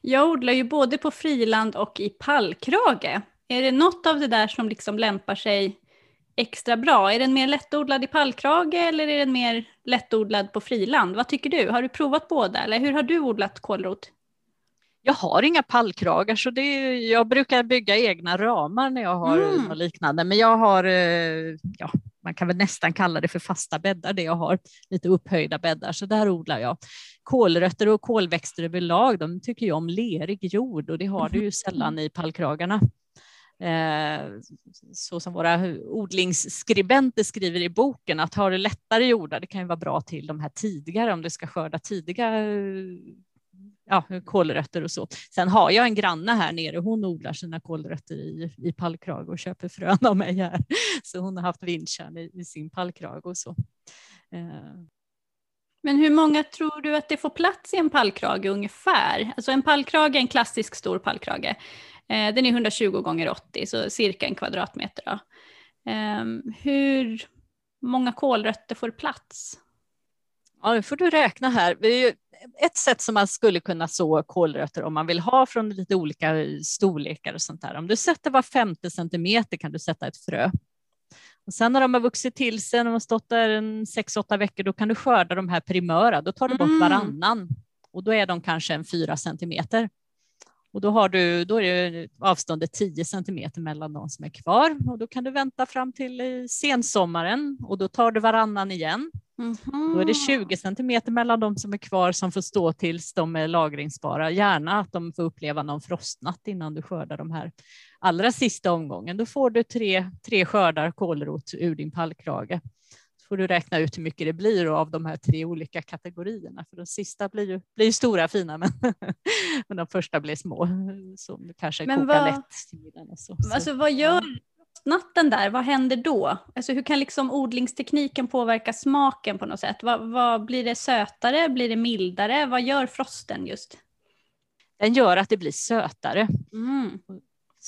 [0.01, 3.21] Jag odlar ju både på friland och i pallkrage.
[3.49, 5.81] Är det något av det där som liksom lämpar sig
[6.37, 7.13] extra bra?
[7.13, 11.17] Är den mer lättodlad i pallkrage eller är den mer lättodlad på friland?
[11.17, 11.71] Vad tycker du?
[11.71, 14.11] Har du provat båda eller hur har du odlat kålrot?
[15.07, 19.65] Jag har inga pallkragar så det, jag brukar bygga egna ramar när jag har mm.
[19.65, 20.25] något liknande.
[20.25, 21.91] Men jag har, eh, ja,
[22.25, 24.59] man kan väl nästan kalla det för fasta bäddar det jag har,
[24.91, 26.77] lite upphöjda bäddar, så där odlar jag.
[27.23, 31.53] Kålrötter och kolväxter överlag, de tycker ju om lerig jord och det har du ju
[31.53, 32.81] sällan i pallkragarna.
[33.61, 34.21] Eh,
[34.93, 39.67] så som våra odlingsskribenter skriver i boken, att har du lättare jordar, det kan ju
[39.67, 42.31] vara bra till de här tidigare om du ska skörda tidiga
[43.87, 45.09] ja, kålrötter och så.
[45.31, 49.39] Sen har jag en granne här nere, hon odlar sina kålrötter i, i pallkrage och
[49.39, 50.59] köper frön av mig här.
[51.03, 53.51] Så hon har haft vindkärn i, i sin pallkrage och så.
[54.33, 54.85] Eh.
[55.83, 59.33] Men hur många tror du att det får plats i en pallkrage ungefär?
[59.37, 61.55] Alltså en pallkrage är en klassisk stor pallkrage.
[62.09, 65.05] Eh, den är 120 gånger 80, så cirka en kvadratmeter.
[65.05, 65.13] Då.
[65.91, 66.25] Eh,
[66.63, 67.27] hur
[67.83, 69.59] många kålrötter får plats?
[70.63, 71.75] Ja, nu får du räkna här
[72.63, 76.35] ett sätt som man skulle kunna så kålrötter om man vill ha från lite olika
[76.65, 77.75] storlekar och sånt där.
[77.75, 80.51] Om du sätter var femte centimeter kan du sätta ett frö.
[81.47, 84.17] Och sen när de har vuxit till sig, när de har stått där en sex,
[84.17, 86.23] åtta veckor, då kan du skörda de här primöra.
[86.23, 86.81] Då tar du bort mm.
[86.81, 87.49] varannan
[87.93, 89.89] och då är de kanske en fyra centimeter.
[90.73, 94.77] Och då, har du, då är det avståndet 10 centimeter mellan de som är kvar
[94.91, 99.11] och då kan du vänta fram till sensommaren och då tar du varannan igen.
[99.39, 99.95] Mm -hmm.
[99.95, 103.37] Då är det 20 centimeter mellan de som är kvar som får stå tills de
[103.37, 104.31] är lagringsbara.
[104.31, 107.53] Gärna att de får uppleva någon frostnatt innan du skördar de här
[107.99, 109.17] allra sista omgången.
[109.17, 112.61] Då får du tre, tre skördar kålrot ur din pallkrage.
[113.17, 116.65] Så får du räkna ut hur mycket det blir av de här tre olika kategorierna.
[116.71, 118.71] För de sista blir ju blir stora fina, men,
[119.69, 120.69] men de första blir små.
[121.17, 122.35] Som kanske men kokar vad,
[123.07, 123.37] lätt så.
[123.55, 124.23] Alltså, vad gör
[124.87, 126.39] natten där, vad händer då?
[126.55, 129.77] Alltså hur kan liksom odlingstekniken påverka smaken på något sätt?
[129.83, 132.47] Vad, vad, blir det sötare, blir det mildare?
[132.47, 133.79] Vad gör frosten just?
[134.79, 136.29] Den gör att det blir sötare.
[136.53, 136.99] Mm.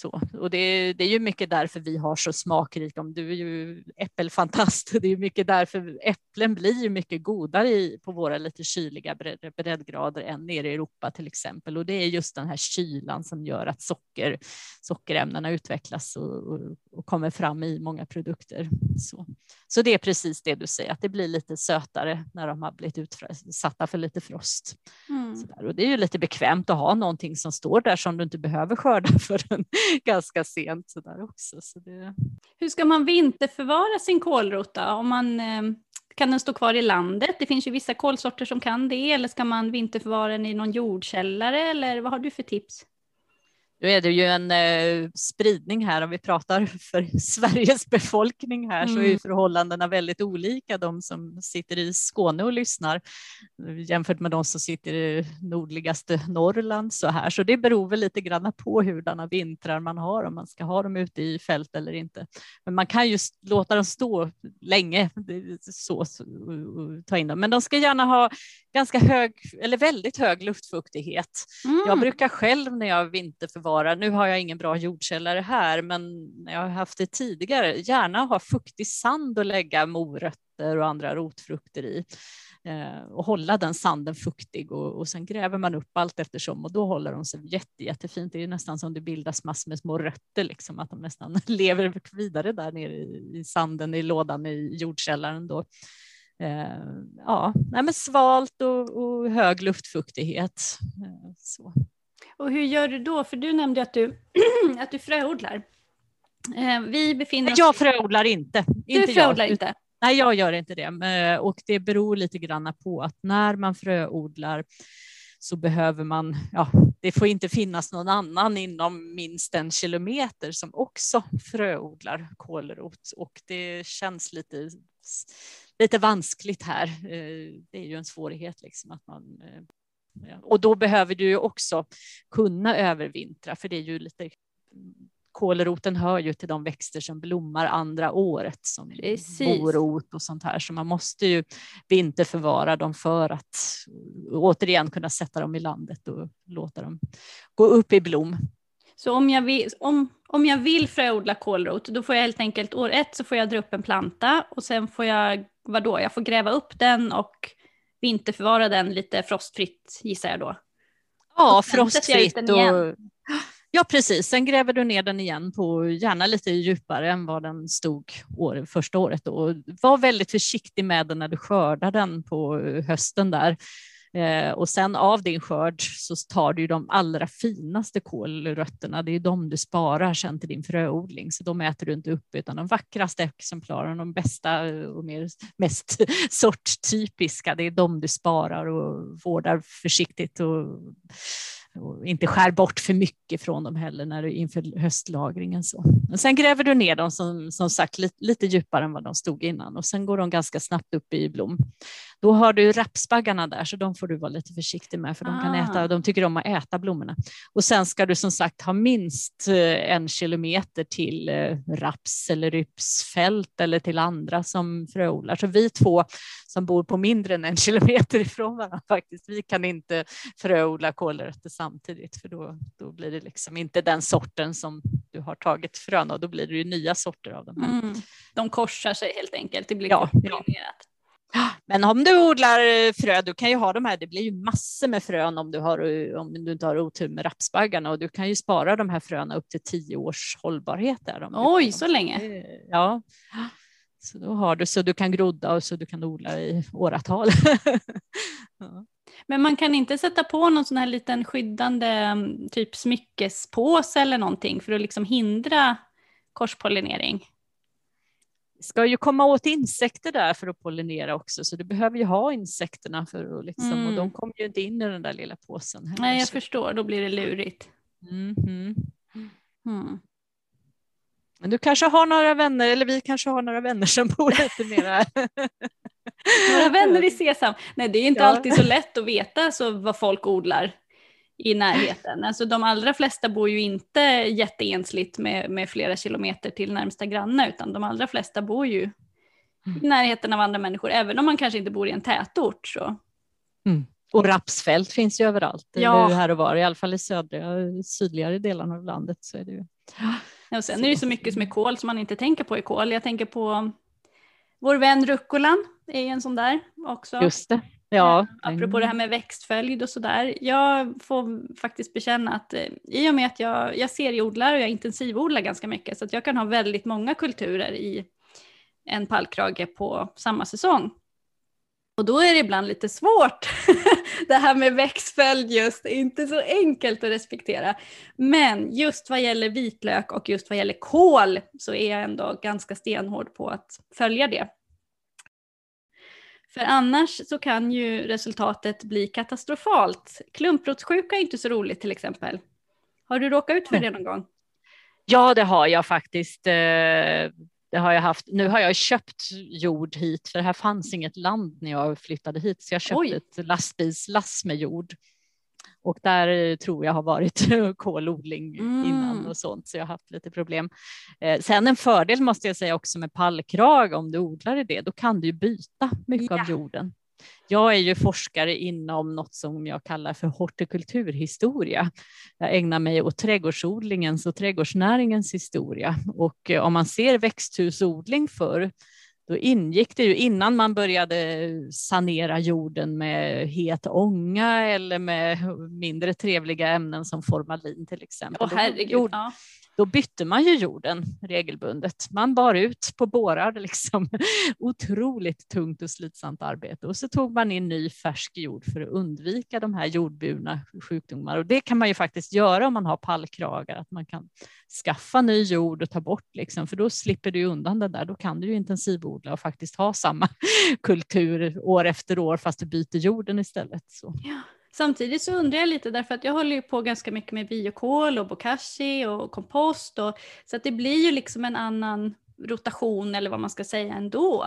[0.00, 3.34] Så, och det, det, är ju mycket därför vi har så smakrika, om du är
[3.34, 8.64] ju äppelfantast, det är mycket därför äpplen blir ju mycket godare i, på våra lite
[8.64, 9.16] kyliga
[9.56, 11.76] breddgrader än nere i Europa till exempel.
[11.76, 14.38] Och det är just den här kylan som gör att socker,
[14.80, 16.60] sockerämnena utvecklas och, och,
[16.92, 18.68] och kommer fram i många produkter.
[18.98, 19.26] Så.
[19.68, 22.72] så det är precis det du säger, att det blir lite sötare när de har
[22.72, 24.76] blivit utsatta för lite frost.
[25.08, 25.68] Mm.
[25.68, 28.38] Och det är ju lite bekvämt att ha någonting som står där som du inte
[28.38, 29.64] behöver skörda förrän
[30.04, 31.56] ganska sent så där också.
[31.60, 32.14] Så det...
[32.60, 34.82] Hur ska man vinterförvara sin kålrot då?
[34.82, 35.62] Om man eh,
[36.14, 37.36] Kan den stå kvar i landet?
[37.38, 39.12] Det finns ju vissa kolsorter som kan det.
[39.12, 41.60] Eller ska man vinterförvara den i någon jordkällare?
[41.60, 42.86] Eller vad har du för tips?
[43.80, 48.82] Nu är det ju en eh, spridning här om vi pratar för Sveriges befolkning här
[48.82, 48.94] mm.
[48.94, 49.18] så är mm.
[49.18, 50.78] förhållandena väldigt olika.
[50.78, 53.00] De som sitter i Skåne och lyssnar
[53.88, 57.30] jämfört med de som sitter i nordligaste Norrland så här.
[57.30, 60.82] Så det beror väl lite grann på hurdana vintrar man har om man ska ha
[60.82, 62.26] dem ute i fält eller inte.
[62.64, 65.10] Men man kan ju låta dem stå länge
[65.60, 66.24] så, så
[67.06, 67.40] ta in dem.
[67.40, 68.30] Men de ska gärna ha
[68.74, 71.44] ganska hög eller väldigt hög luftfuktighet.
[71.64, 71.84] Mm.
[71.86, 76.52] Jag brukar själv när jag vinterförvarar, nu har jag ingen bra jordkällare här, men när
[76.52, 81.82] jag har haft det tidigare, gärna ha fuktig sand och lägga morötter och andra rotfrukter
[81.82, 82.04] i
[82.64, 86.72] eh, och hålla den sanden fuktig och, och sen gräver man upp allt eftersom och
[86.72, 88.32] då håller de sig jätte, jättefint.
[88.32, 92.00] Det är nästan som det bildas massor med små rötter, liksom, att de nästan lever
[92.12, 95.46] vidare där nere i, i sanden i lådan i jordkällaren.
[95.46, 95.64] Då.
[96.40, 96.78] Eh,
[97.16, 100.78] ja, men svalt och, och hög luftfuktighet.
[101.04, 101.72] Eh, så.
[102.36, 103.24] Och hur gör du då?
[103.24, 104.20] För du nämnde att du,
[104.78, 105.62] att du fröodlar.
[106.56, 107.58] Eh, vi befinner oss...
[107.58, 108.64] Jag fröodlar inte.
[108.86, 109.50] Du inte fröodlar jag.
[109.50, 109.74] inte?
[110.00, 111.38] Nej, jag gör inte det.
[111.38, 114.64] Och det beror lite grann på att när man fröodlar
[115.38, 116.70] så behöver man, ja,
[117.00, 121.22] det får inte finnas någon annan inom minst en kilometer som också
[121.52, 124.70] fröodlar kålrot och det känns lite
[125.78, 126.86] lite vanskligt här.
[126.86, 129.62] Eh, det är ju en svårighet liksom att man eh,
[130.42, 131.84] och då behöver du ju också
[132.30, 134.30] kunna övervintra, för det är ju lite
[135.32, 138.92] Kålroten hör ju till de växter som blommar andra året som
[139.40, 141.44] morot och sånt här, så man måste ju
[141.88, 143.56] vinterförvara dem för att
[144.32, 146.98] återigen kunna sätta dem i landet och låta dem
[147.54, 148.36] gå upp i blom.
[149.00, 152.74] Så om jag vill, om, om jag vill fröodla kålrot, då får jag helt enkelt
[152.74, 156.12] år ett så får jag dra upp en planta och sen får jag, vadå, jag
[156.14, 157.34] får gräva upp den och
[158.00, 160.56] vinterförvara den lite frostfritt gissar jag då.
[161.36, 162.94] Ja, frostfritt och...
[163.70, 164.26] Ja, precis.
[164.26, 168.04] Sen gräver du ner den igen på gärna lite djupare än vad den stod
[168.36, 169.24] år, första året.
[169.24, 169.54] Då.
[169.82, 173.56] Var väldigt försiktig med den när du skördar den på hösten där.
[174.12, 179.02] Eh, och sen av din skörd så tar du de allra finaste kålrötterna.
[179.02, 182.34] Det är de du sparar sen till din fröodling, så de äter du inte upp
[182.34, 185.28] utan de vackraste exemplaren, de bästa och mer,
[185.58, 186.00] mest
[186.30, 190.66] sorttypiska, det är de du sparar och vårdar försiktigt och
[191.80, 195.62] och inte skär bort för mycket från dem heller när du inför höstlagringen.
[195.62, 195.84] Så.
[196.12, 199.14] Och sen gräver du ner dem som, som sagt lite, lite djupare än vad de
[199.14, 201.58] stod innan och sen går de ganska snabbt upp i blom.
[202.20, 205.40] Då har du rapsbaggarna där så de får du vara lite försiktig med för de
[205.40, 205.88] kan äta, ah.
[205.88, 207.16] de tycker om att äta blommorna.
[207.52, 212.50] Och sen ska du som sagt ha minst eh, en kilometer till eh, raps eller
[212.50, 215.36] rypsfält eller till andra som fröodlar.
[215.36, 216.04] Så vi två
[216.46, 220.04] som bor på mindre än en kilometer ifrån varandra faktiskt, vi kan inte
[220.36, 225.34] fröodla kålrötter samtidigt för då, då blir det liksom inte den sorten som du har
[225.34, 227.64] tagit frön och då blir det ju nya sorter av dem.
[227.64, 227.94] Mm.
[228.34, 230.44] De korsar sig helt enkelt, det blir ja, ja.
[231.66, 234.88] Men om du odlar frö, du kan ju ha de här, det blir ju massor
[234.88, 235.78] med frön om du, har,
[236.16, 239.36] om du inte har otur med rapsbaggarna och du kan ju spara de här fröna
[239.36, 240.98] upp till tio års hållbarhet.
[241.06, 242.44] Där, Oj, så länge?
[242.68, 243.02] Ja,
[243.98, 247.28] så då har du så du kan grodda och så du kan odla i åratal.
[248.58, 248.86] ja.
[249.26, 254.18] Men man kan inte sätta på någon sån här liten skyddande mm, typ smyckespåse eller
[254.18, 255.76] någonting för att liksom hindra
[256.32, 257.24] korspollinering?
[258.60, 262.32] Ska ju komma åt insekter där för att pollinera också, så du behöver ju ha
[262.32, 263.86] insekterna för att liksom, mm.
[263.86, 265.86] och de kommer ju inte in i den där lilla påsen.
[265.86, 266.32] Heller, Nej, jag så.
[266.32, 267.68] förstår, då blir det lurigt.
[268.10, 268.34] Mm.
[269.66, 269.98] Mm.
[271.40, 274.64] Men du kanske har några vänner, eller vi kanske har några vänner som bor lite
[274.64, 275.04] mera...
[276.52, 277.54] några vänner i Sesam.
[277.74, 278.26] Nej, det är inte ja.
[278.26, 280.72] alltid så lätt att veta så vad folk odlar
[281.38, 282.24] i närheten.
[282.24, 287.48] Alltså de allra flesta bor ju inte jätteensligt med, med flera kilometer till närmsta granne
[287.48, 288.82] utan de allra flesta bor ju
[289.66, 289.84] mm.
[289.84, 292.66] i närheten av andra människor även om man kanske inte bor i en tätort.
[292.66, 292.96] Så.
[293.66, 293.86] Mm.
[294.12, 296.08] Och rapsfält finns ju överallt, ja.
[296.08, 297.42] här och var, i alla fall i södra,
[297.84, 299.18] sydligare delarna av landet.
[299.20, 299.64] Så är det ju.
[300.50, 302.58] Ja, och sen är det så mycket som är kol som man inte tänker på
[302.58, 302.92] i kol.
[302.92, 303.72] Jag tänker på
[304.60, 307.22] vår vän rucolan är en sån där också.
[307.22, 307.60] Just det.
[307.88, 308.20] Ja.
[308.20, 310.34] Eh, apropå det här med växtföljd och sådär.
[310.40, 314.68] Jag får faktiskt bekänna att eh, i och med att jag, jag serieodlar och jag
[314.68, 318.04] intensivodlar ganska mycket så att jag kan ha väldigt många kulturer i
[318.84, 320.90] en pallkrage på samma säsong.
[321.96, 323.48] Och då är det ibland lite svårt.
[324.28, 327.74] det här med växtföljd just, inte så enkelt att respektera.
[328.16, 332.74] Men just vad gäller vitlök och just vad gäller kål så är jag ändå ganska
[332.74, 334.48] stenhård på att följa det.
[336.58, 340.20] För annars så kan ju resultatet bli katastrofalt.
[340.32, 342.38] Klumprotssjuka är inte så roligt till exempel.
[343.08, 344.26] Har du råkat ut för det någon gång?
[345.04, 346.46] Ja, det har jag faktiskt.
[346.46, 346.52] Eh,
[347.70, 348.26] det har jag haft.
[348.26, 352.62] Nu har jag köpt jord hit, för här fanns inget land när jag flyttade hit,
[352.62, 353.12] så jag köpte Oj.
[353.12, 354.94] ett lastbilslass med jord.
[355.88, 358.84] Och där eh, tror jag har varit kolodling mm.
[358.84, 360.70] innan och sånt, så jag har haft lite problem.
[361.20, 364.80] Eh, sen en fördel måste jag säga också med pallkrag, om du odlar i det,
[364.80, 366.40] då kan du ju byta mycket ja.
[366.40, 366.92] av jorden.
[367.48, 371.90] Jag är ju forskare inom något som jag kallar för hortikulturhistoria.
[372.38, 378.70] Jag ägnar mig åt trädgårdsodlingens och trädgårdsnäringens historia och eh, om man ser växthusodling för
[379.28, 385.38] då ingick det ju innan man började sanera jorden med het ånga eller med
[385.70, 388.46] mindre trevliga ämnen som formalin till exempel.
[388.46, 389.32] Oh, herregud, ja
[389.78, 392.06] då bytte man ju jorden regelbundet.
[392.10, 394.08] Man bar ut på bårar, liksom.
[394.58, 396.86] otroligt tungt och slitsamt arbete.
[396.86, 401.38] Och så tog man in ny färsk jord för att undvika de här jordburna sjukdomar.
[401.38, 404.28] Och det kan man ju faktiskt göra om man har pallkragar, att man kan
[404.84, 408.04] skaffa ny jord och ta bort, liksom, för då slipper du undan det där.
[408.04, 410.28] Då kan du ju intensivodla och faktiskt ha samma
[410.82, 413.84] kultur år efter år, fast du byter jorden istället.
[413.86, 414.14] Så.
[414.24, 414.57] Ja.
[414.78, 418.18] Samtidigt så undrar jag lite därför att jag håller ju på ganska mycket med biokol
[418.18, 422.14] och bokashi och kompost och, så att det blir ju liksom en annan
[422.48, 424.46] rotation eller vad man ska säga ändå.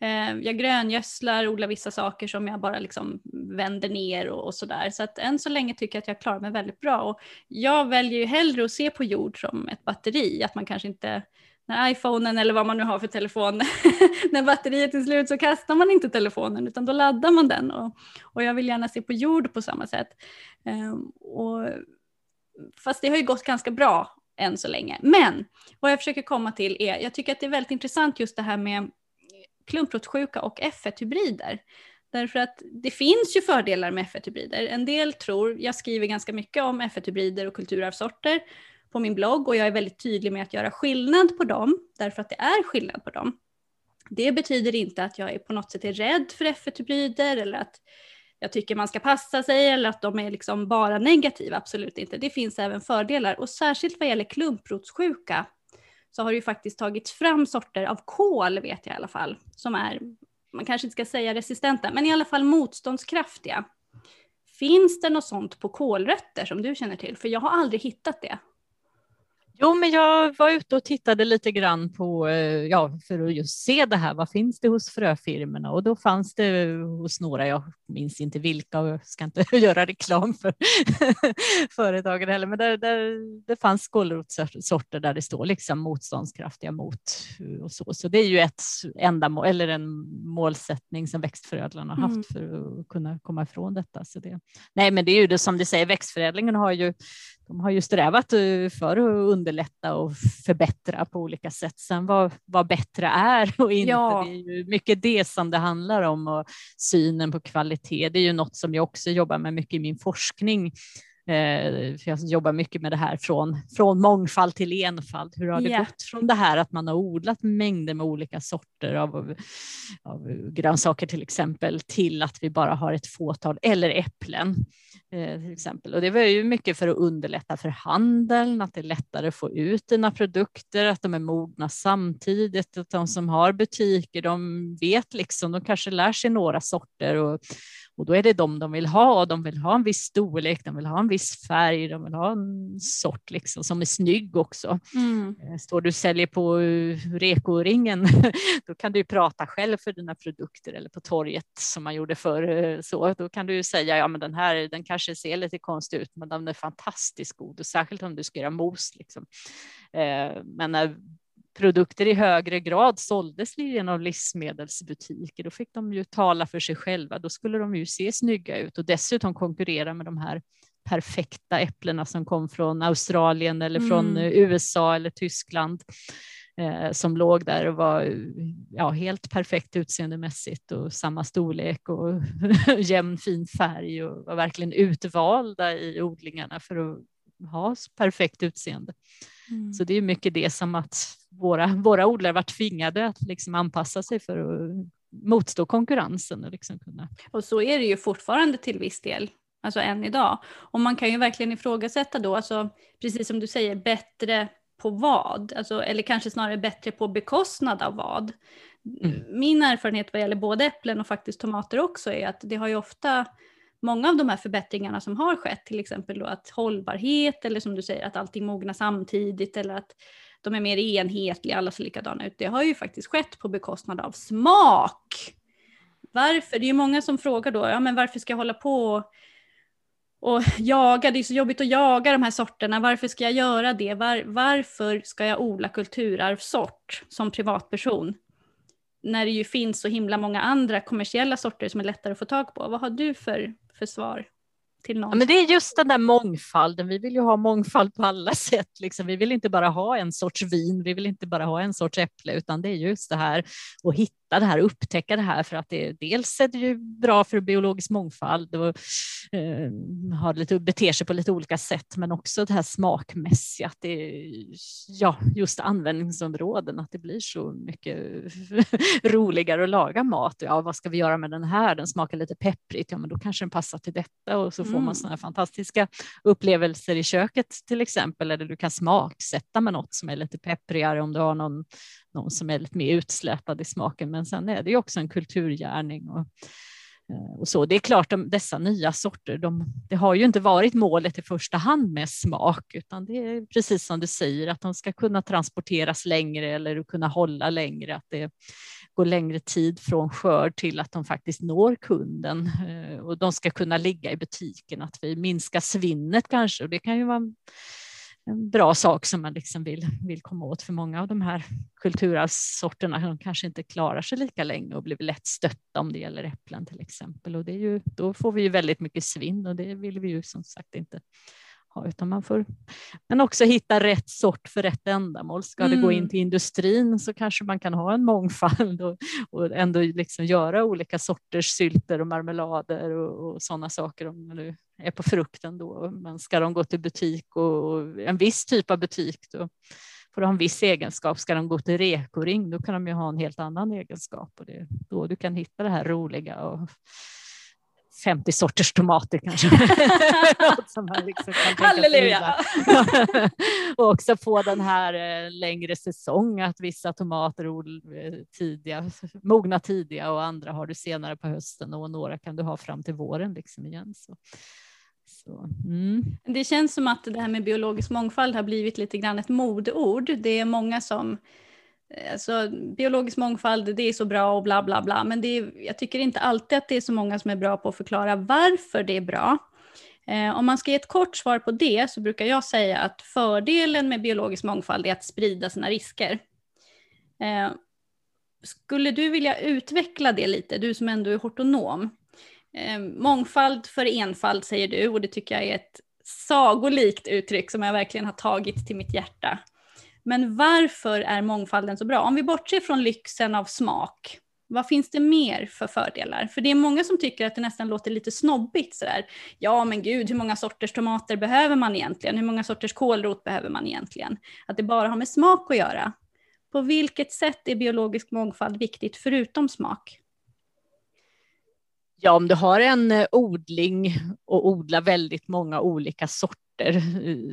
[0.00, 3.20] Eh, jag gröngödslar, odlar vissa saker som jag bara liksom
[3.56, 4.90] vänder ner och, och sådär.
[4.90, 7.02] Så att än så länge tycker jag att jag klarar mig väldigt bra.
[7.02, 10.88] Och jag väljer ju hellre att se på jord som ett batteri, att man kanske
[10.88, 11.22] inte
[11.68, 13.58] när iPhonen eller vad man nu har för telefon,
[14.32, 17.70] när batteriet är slut så kastar man inte telefonen utan då laddar man den.
[17.70, 20.08] Och, och jag vill gärna se på jord på samma sätt.
[20.64, 21.68] Um, och,
[22.76, 24.98] fast det har ju gått ganska bra än så länge.
[25.02, 25.44] Men
[25.80, 28.42] vad jag försöker komma till är, jag tycker att det är väldigt intressant just det
[28.42, 28.90] här med
[29.66, 31.58] klumprotsjuka och F1-hybrider.
[32.12, 34.66] Därför att det finns ju fördelar med F1-hybrider.
[34.68, 38.40] En del tror, jag skriver ganska mycket om F1-hybrider och kulturarvsorter,
[38.92, 42.22] på min blogg och jag är väldigt tydlig med att göra skillnad på dem, därför
[42.22, 43.38] att det är skillnad på dem.
[44.10, 47.80] Det betyder inte att jag är på något sätt är rädd för F1-hybrider eller att
[48.38, 52.16] jag tycker man ska passa sig eller att de är liksom bara negativa, absolut inte.
[52.16, 55.46] Det finns även fördelar och särskilt vad gäller klumprotssjuka
[56.10, 59.38] så har det ju faktiskt tagits fram sorter av kål, vet jag i alla fall,
[59.56, 60.00] som är,
[60.52, 63.64] man kanske inte ska säga resistenta, men i alla fall motståndskraftiga.
[64.58, 67.16] Finns det något sånt på kålrötter som du känner till?
[67.16, 68.38] För jag har aldrig hittat det.
[69.58, 73.64] Jo, men jag var ute och tittade lite grann på, eh, ja, för att just
[73.64, 74.14] se det här.
[74.14, 75.70] Vad finns det hos fröfirmorna?
[75.70, 79.86] Och då fanns det hos några, jag minns inte vilka och jag ska inte göra
[79.86, 80.54] reklam för
[81.70, 87.02] företagen heller, men där, där, det fanns kålrotssorter där det står liksom motståndskraftiga mot
[87.62, 87.94] och så.
[87.94, 88.62] Så det är ju ett
[88.98, 89.88] ändamål eller en
[90.26, 92.24] målsättning som växtförädlarna har haft mm.
[92.50, 94.04] för att kunna komma ifrån detta.
[94.04, 94.40] Så det,
[94.74, 96.94] nej, men det är ju det som du säger, växtförädlingen har ju
[97.46, 100.16] de har ju strävat eh, för att underlätta och
[100.46, 101.78] förbättra på olika sätt.
[101.78, 104.24] Sen vad, vad bättre är och inte, ja.
[104.26, 106.44] det är ju mycket det som det handlar om och
[106.76, 108.08] synen på kvalitet.
[108.08, 110.72] Det är ju något som jag också jobbar med mycket i min forskning.
[111.28, 115.32] Eh, jag jobbar mycket med det här från, från mångfald till enfald.
[115.36, 115.84] Hur har det yeah.
[115.84, 119.34] gått från det här att man har odlat mängder med olika sorter av,
[120.02, 124.64] av grönsaker till exempel till att vi bara har ett fåtal eller äpplen
[125.12, 125.94] Eh, till exempel.
[125.94, 129.34] Och det var ju mycket för att underlätta för handeln, att det är lättare att
[129.34, 134.76] få ut dina produkter, att de är mogna samtidigt, att de som har butiker, de
[134.80, 137.40] vet liksom, de kanske lär sig några sorter och
[138.02, 139.26] och då är det de de vill ha.
[139.26, 142.32] De vill ha en viss storlek, de vill ha en viss färg, de vill ha
[142.32, 144.80] en sort liksom, som är snygg också.
[144.94, 145.36] Mm.
[145.42, 148.06] Eh, står du och säljer på eh, Reko-ringen,
[148.66, 152.48] då kan du prata själv för dina produkter eller på torget som man gjorde förr.
[152.48, 155.96] Eh, så, då kan du säga, ja men den här den kanske ser lite konstig
[155.96, 158.92] ut, men den är fantastiskt god och särskilt om du ska göra mos.
[158.94, 159.26] Liksom.
[160.44, 160.74] Men
[161.54, 165.44] produkter i högre grad såldes genom livsmedelsbutiker.
[165.44, 167.18] Då fick de ju tala för sig själva.
[167.18, 170.42] Då skulle de ju se snygga ut och dessutom konkurrera med de här
[170.88, 174.32] perfekta äpplena som kom från Australien eller från mm.
[174.32, 175.82] USA eller Tyskland
[176.56, 178.14] eh, som låg där och var
[178.70, 182.20] ja, helt perfekt utseendemässigt och samma storlek och
[182.78, 186.98] jämn fin färg och var verkligen utvalda i odlingarna för att
[187.50, 188.92] ha perfekt utseende.
[189.50, 189.72] Mm.
[189.72, 190.96] Så det är mycket det som att
[191.30, 194.86] våra, våra odlare var tvingade att liksom anpassa sig för att
[195.22, 196.44] motstå konkurrensen.
[196.44, 197.08] Och, liksom kunna.
[197.30, 199.30] och så är det ju fortfarande till viss del,
[199.62, 200.38] alltså än idag.
[200.48, 202.70] Och man kan ju verkligen ifrågasätta då, alltså,
[203.00, 204.48] precis som du säger, bättre
[204.82, 205.52] på vad?
[205.56, 208.32] Alltså, eller kanske snarare bättre på bekostnad av vad?
[209.02, 209.40] Mm.
[209.40, 212.76] Min erfarenhet vad gäller både äpplen och faktiskt tomater också är att det har ju
[212.76, 213.26] ofta
[213.82, 217.74] många av de här förbättringarna som har skett, till exempel då att hållbarhet eller som
[217.74, 219.96] du säger att allting mognar samtidigt eller att
[220.40, 222.34] de är mer enhetliga, alla ser likadana ut.
[222.38, 225.34] Det har ju faktiskt skett på bekostnad av smak.
[226.12, 226.58] Varför?
[226.58, 229.04] Det är ju många som frågar då, ja men varför ska jag hålla på
[230.20, 233.72] och jaga, det är så jobbigt att jaga de här sorterna, varför ska jag göra
[233.72, 233.94] det?
[233.94, 238.14] Var, varför ska jag odla kulturarvssort som privatperson?
[239.02, 242.24] När det ju finns så himla många andra kommersiella sorter som är lättare att få
[242.24, 242.68] tag på.
[242.68, 244.26] Vad har du för, försvar
[244.82, 245.10] till någon.
[245.10, 246.88] Ja, men det är just den där mångfalden.
[246.88, 248.80] Vi vill ju ha mångfald på alla sätt.
[248.80, 249.06] Liksom.
[249.06, 251.98] Vi vill inte bara ha en sorts vin, vi vill inte bara ha en sorts
[251.98, 253.44] äpple, utan det är just det här
[253.84, 257.24] att hitta det här, upptäcka det här för att det dels är det ju bra
[257.24, 258.68] för biologisk mångfald och
[259.32, 259.70] eh,
[260.20, 263.88] har lite, beter sig på lite olika sätt, men också det här smakmässiga, att det
[263.88, 264.46] är
[264.88, 267.98] ja, just användningsområden, att det blir så mycket
[269.04, 270.36] roligare att laga mat.
[270.38, 271.74] Ja, vad ska vi göra med den här?
[271.74, 272.90] Den smakar lite pepprigt.
[272.90, 274.94] Ja, men då kanske den passar till detta och så får man mm.
[274.94, 275.88] sådana här fantastiska
[276.24, 281.02] upplevelser i köket till exempel, eller du kan smaksätta med något som är lite pepprigare
[281.02, 281.64] om du har någon,
[282.14, 284.10] någon som är lite mer utslätad i smaken.
[284.10, 286.08] Men sen är det ju också en kulturgärning.
[286.08, 286.26] Och,
[287.12, 287.66] eh, och så.
[287.66, 291.22] Det är klart, de, dessa nya sorter, de, det har ju inte varit målet i
[291.22, 295.22] första hand med smak, utan det är precis som du säger, att de ska kunna
[295.22, 298.30] transporteras längre eller kunna hålla längre, att det
[298.94, 303.50] går längre tid från skörd till att de faktiskt når kunden eh, och de ska
[303.50, 307.32] kunna ligga i butiken, att vi minskar svinnet kanske och det kan ju vara
[308.26, 311.44] bra sak som man liksom vill, vill komma åt för många av de här
[311.74, 312.98] kulturarvssorterna.
[312.98, 316.66] De kanske inte klarar sig lika länge och blir lätt stötta om det gäller äpplen
[316.66, 317.36] till exempel.
[317.36, 320.08] Och det är ju, då får vi ju väldigt mycket svinn och det vill vi
[320.08, 321.00] ju som sagt inte
[321.74, 322.44] ha, utan man får
[323.08, 325.42] men också hitta rätt sort för rätt ändamål.
[325.42, 325.76] Ska mm.
[325.76, 326.08] det gå in mm.
[326.08, 328.98] till industrin så kanske man kan ha en mångfald och,
[329.30, 334.36] och ändå liksom göra olika sorters sylter och marmelader och, och sådana saker om man
[334.36, 335.90] nu är på frukten då.
[335.90, 339.48] Men ska de gå till butik och, och en viss typ av butik då
[340.14, 341.18] får de ha en viss egenskap.
[341.18, 344.46] Ska de gå till rekoring då kan de ju ha en helt annan egenskap och
[344.46, 346.68] det är då du kan hitta det här roliga och
[348.04, 349.48] 50 sorters tomater kanske.
[350.66, 352.34] som man liksom kan Halleluja!
[353.76, 358.90] och också få den här eh, längre säsong, att vissa tomater eh, tidiga,
[359.22, 362.82] mogna tidiga och andra har du senare på hösten och några kan du ha fram
[362.82, 363.94] till våren liksom igen.
[363.96, 364.16] Så.
[365.06, 366.04] Så, mm.
[366.24, 370.10] Det känns som att det här med biologisk mångfald har blivit lite grann ett modord.
[370.18, 371.18] Det är många som
[372.12, 375.78] Alltså, biologisk mångfald, det är så bra och bla bla bla, men det är, jag
[375.78, 378.82] tycker inte alltid att det är så många som är bra på att förklara varför
[378.82, 379.38] det är bra.
[380.06, 383.02] Eh, om man ska ge ett kort svar på det så brukar jag säga att
[383.02, 386.18] fördelen med biologisk mångfald är att sprida sina risker.
[387.20, 387.52] Eh,
[388.42, 391.96] skulle du vilja utveckla det lite, du som ändå är hortonom?
[392.54, 397.62] Eh, mångfald för enfald säger du och det tycker jag är ett sagolikt uttryck som
[397.62, 399.38] jag verkligen har tagit till mitt hjärta.
[400.04, 402.00] Men varför är mångfalden så bra?
[402.00, 406.26] Om vi bortser från lyxen av smak, vad finns det mer för fördelar?
[406.26, 409.04] För det är många som tycker att det nästan låter lite snobbigt sådär.
[409.38, 412.16] Ja men gud, hur många sorters tomater behöver man egentligen?
[412.16, 414.16] Hur många sorters kålrot behöver man egentligen?
[414.46, 415.92] Att det bara har med smak att göra.
[416.52, 420.01] På vilket sätt är biologisk mångfald viktigt förutom smak?
[422.04, 423.94] Ja, om du har en eh, odling
[424.26, 426.36] och odlar väldigt många olika sorter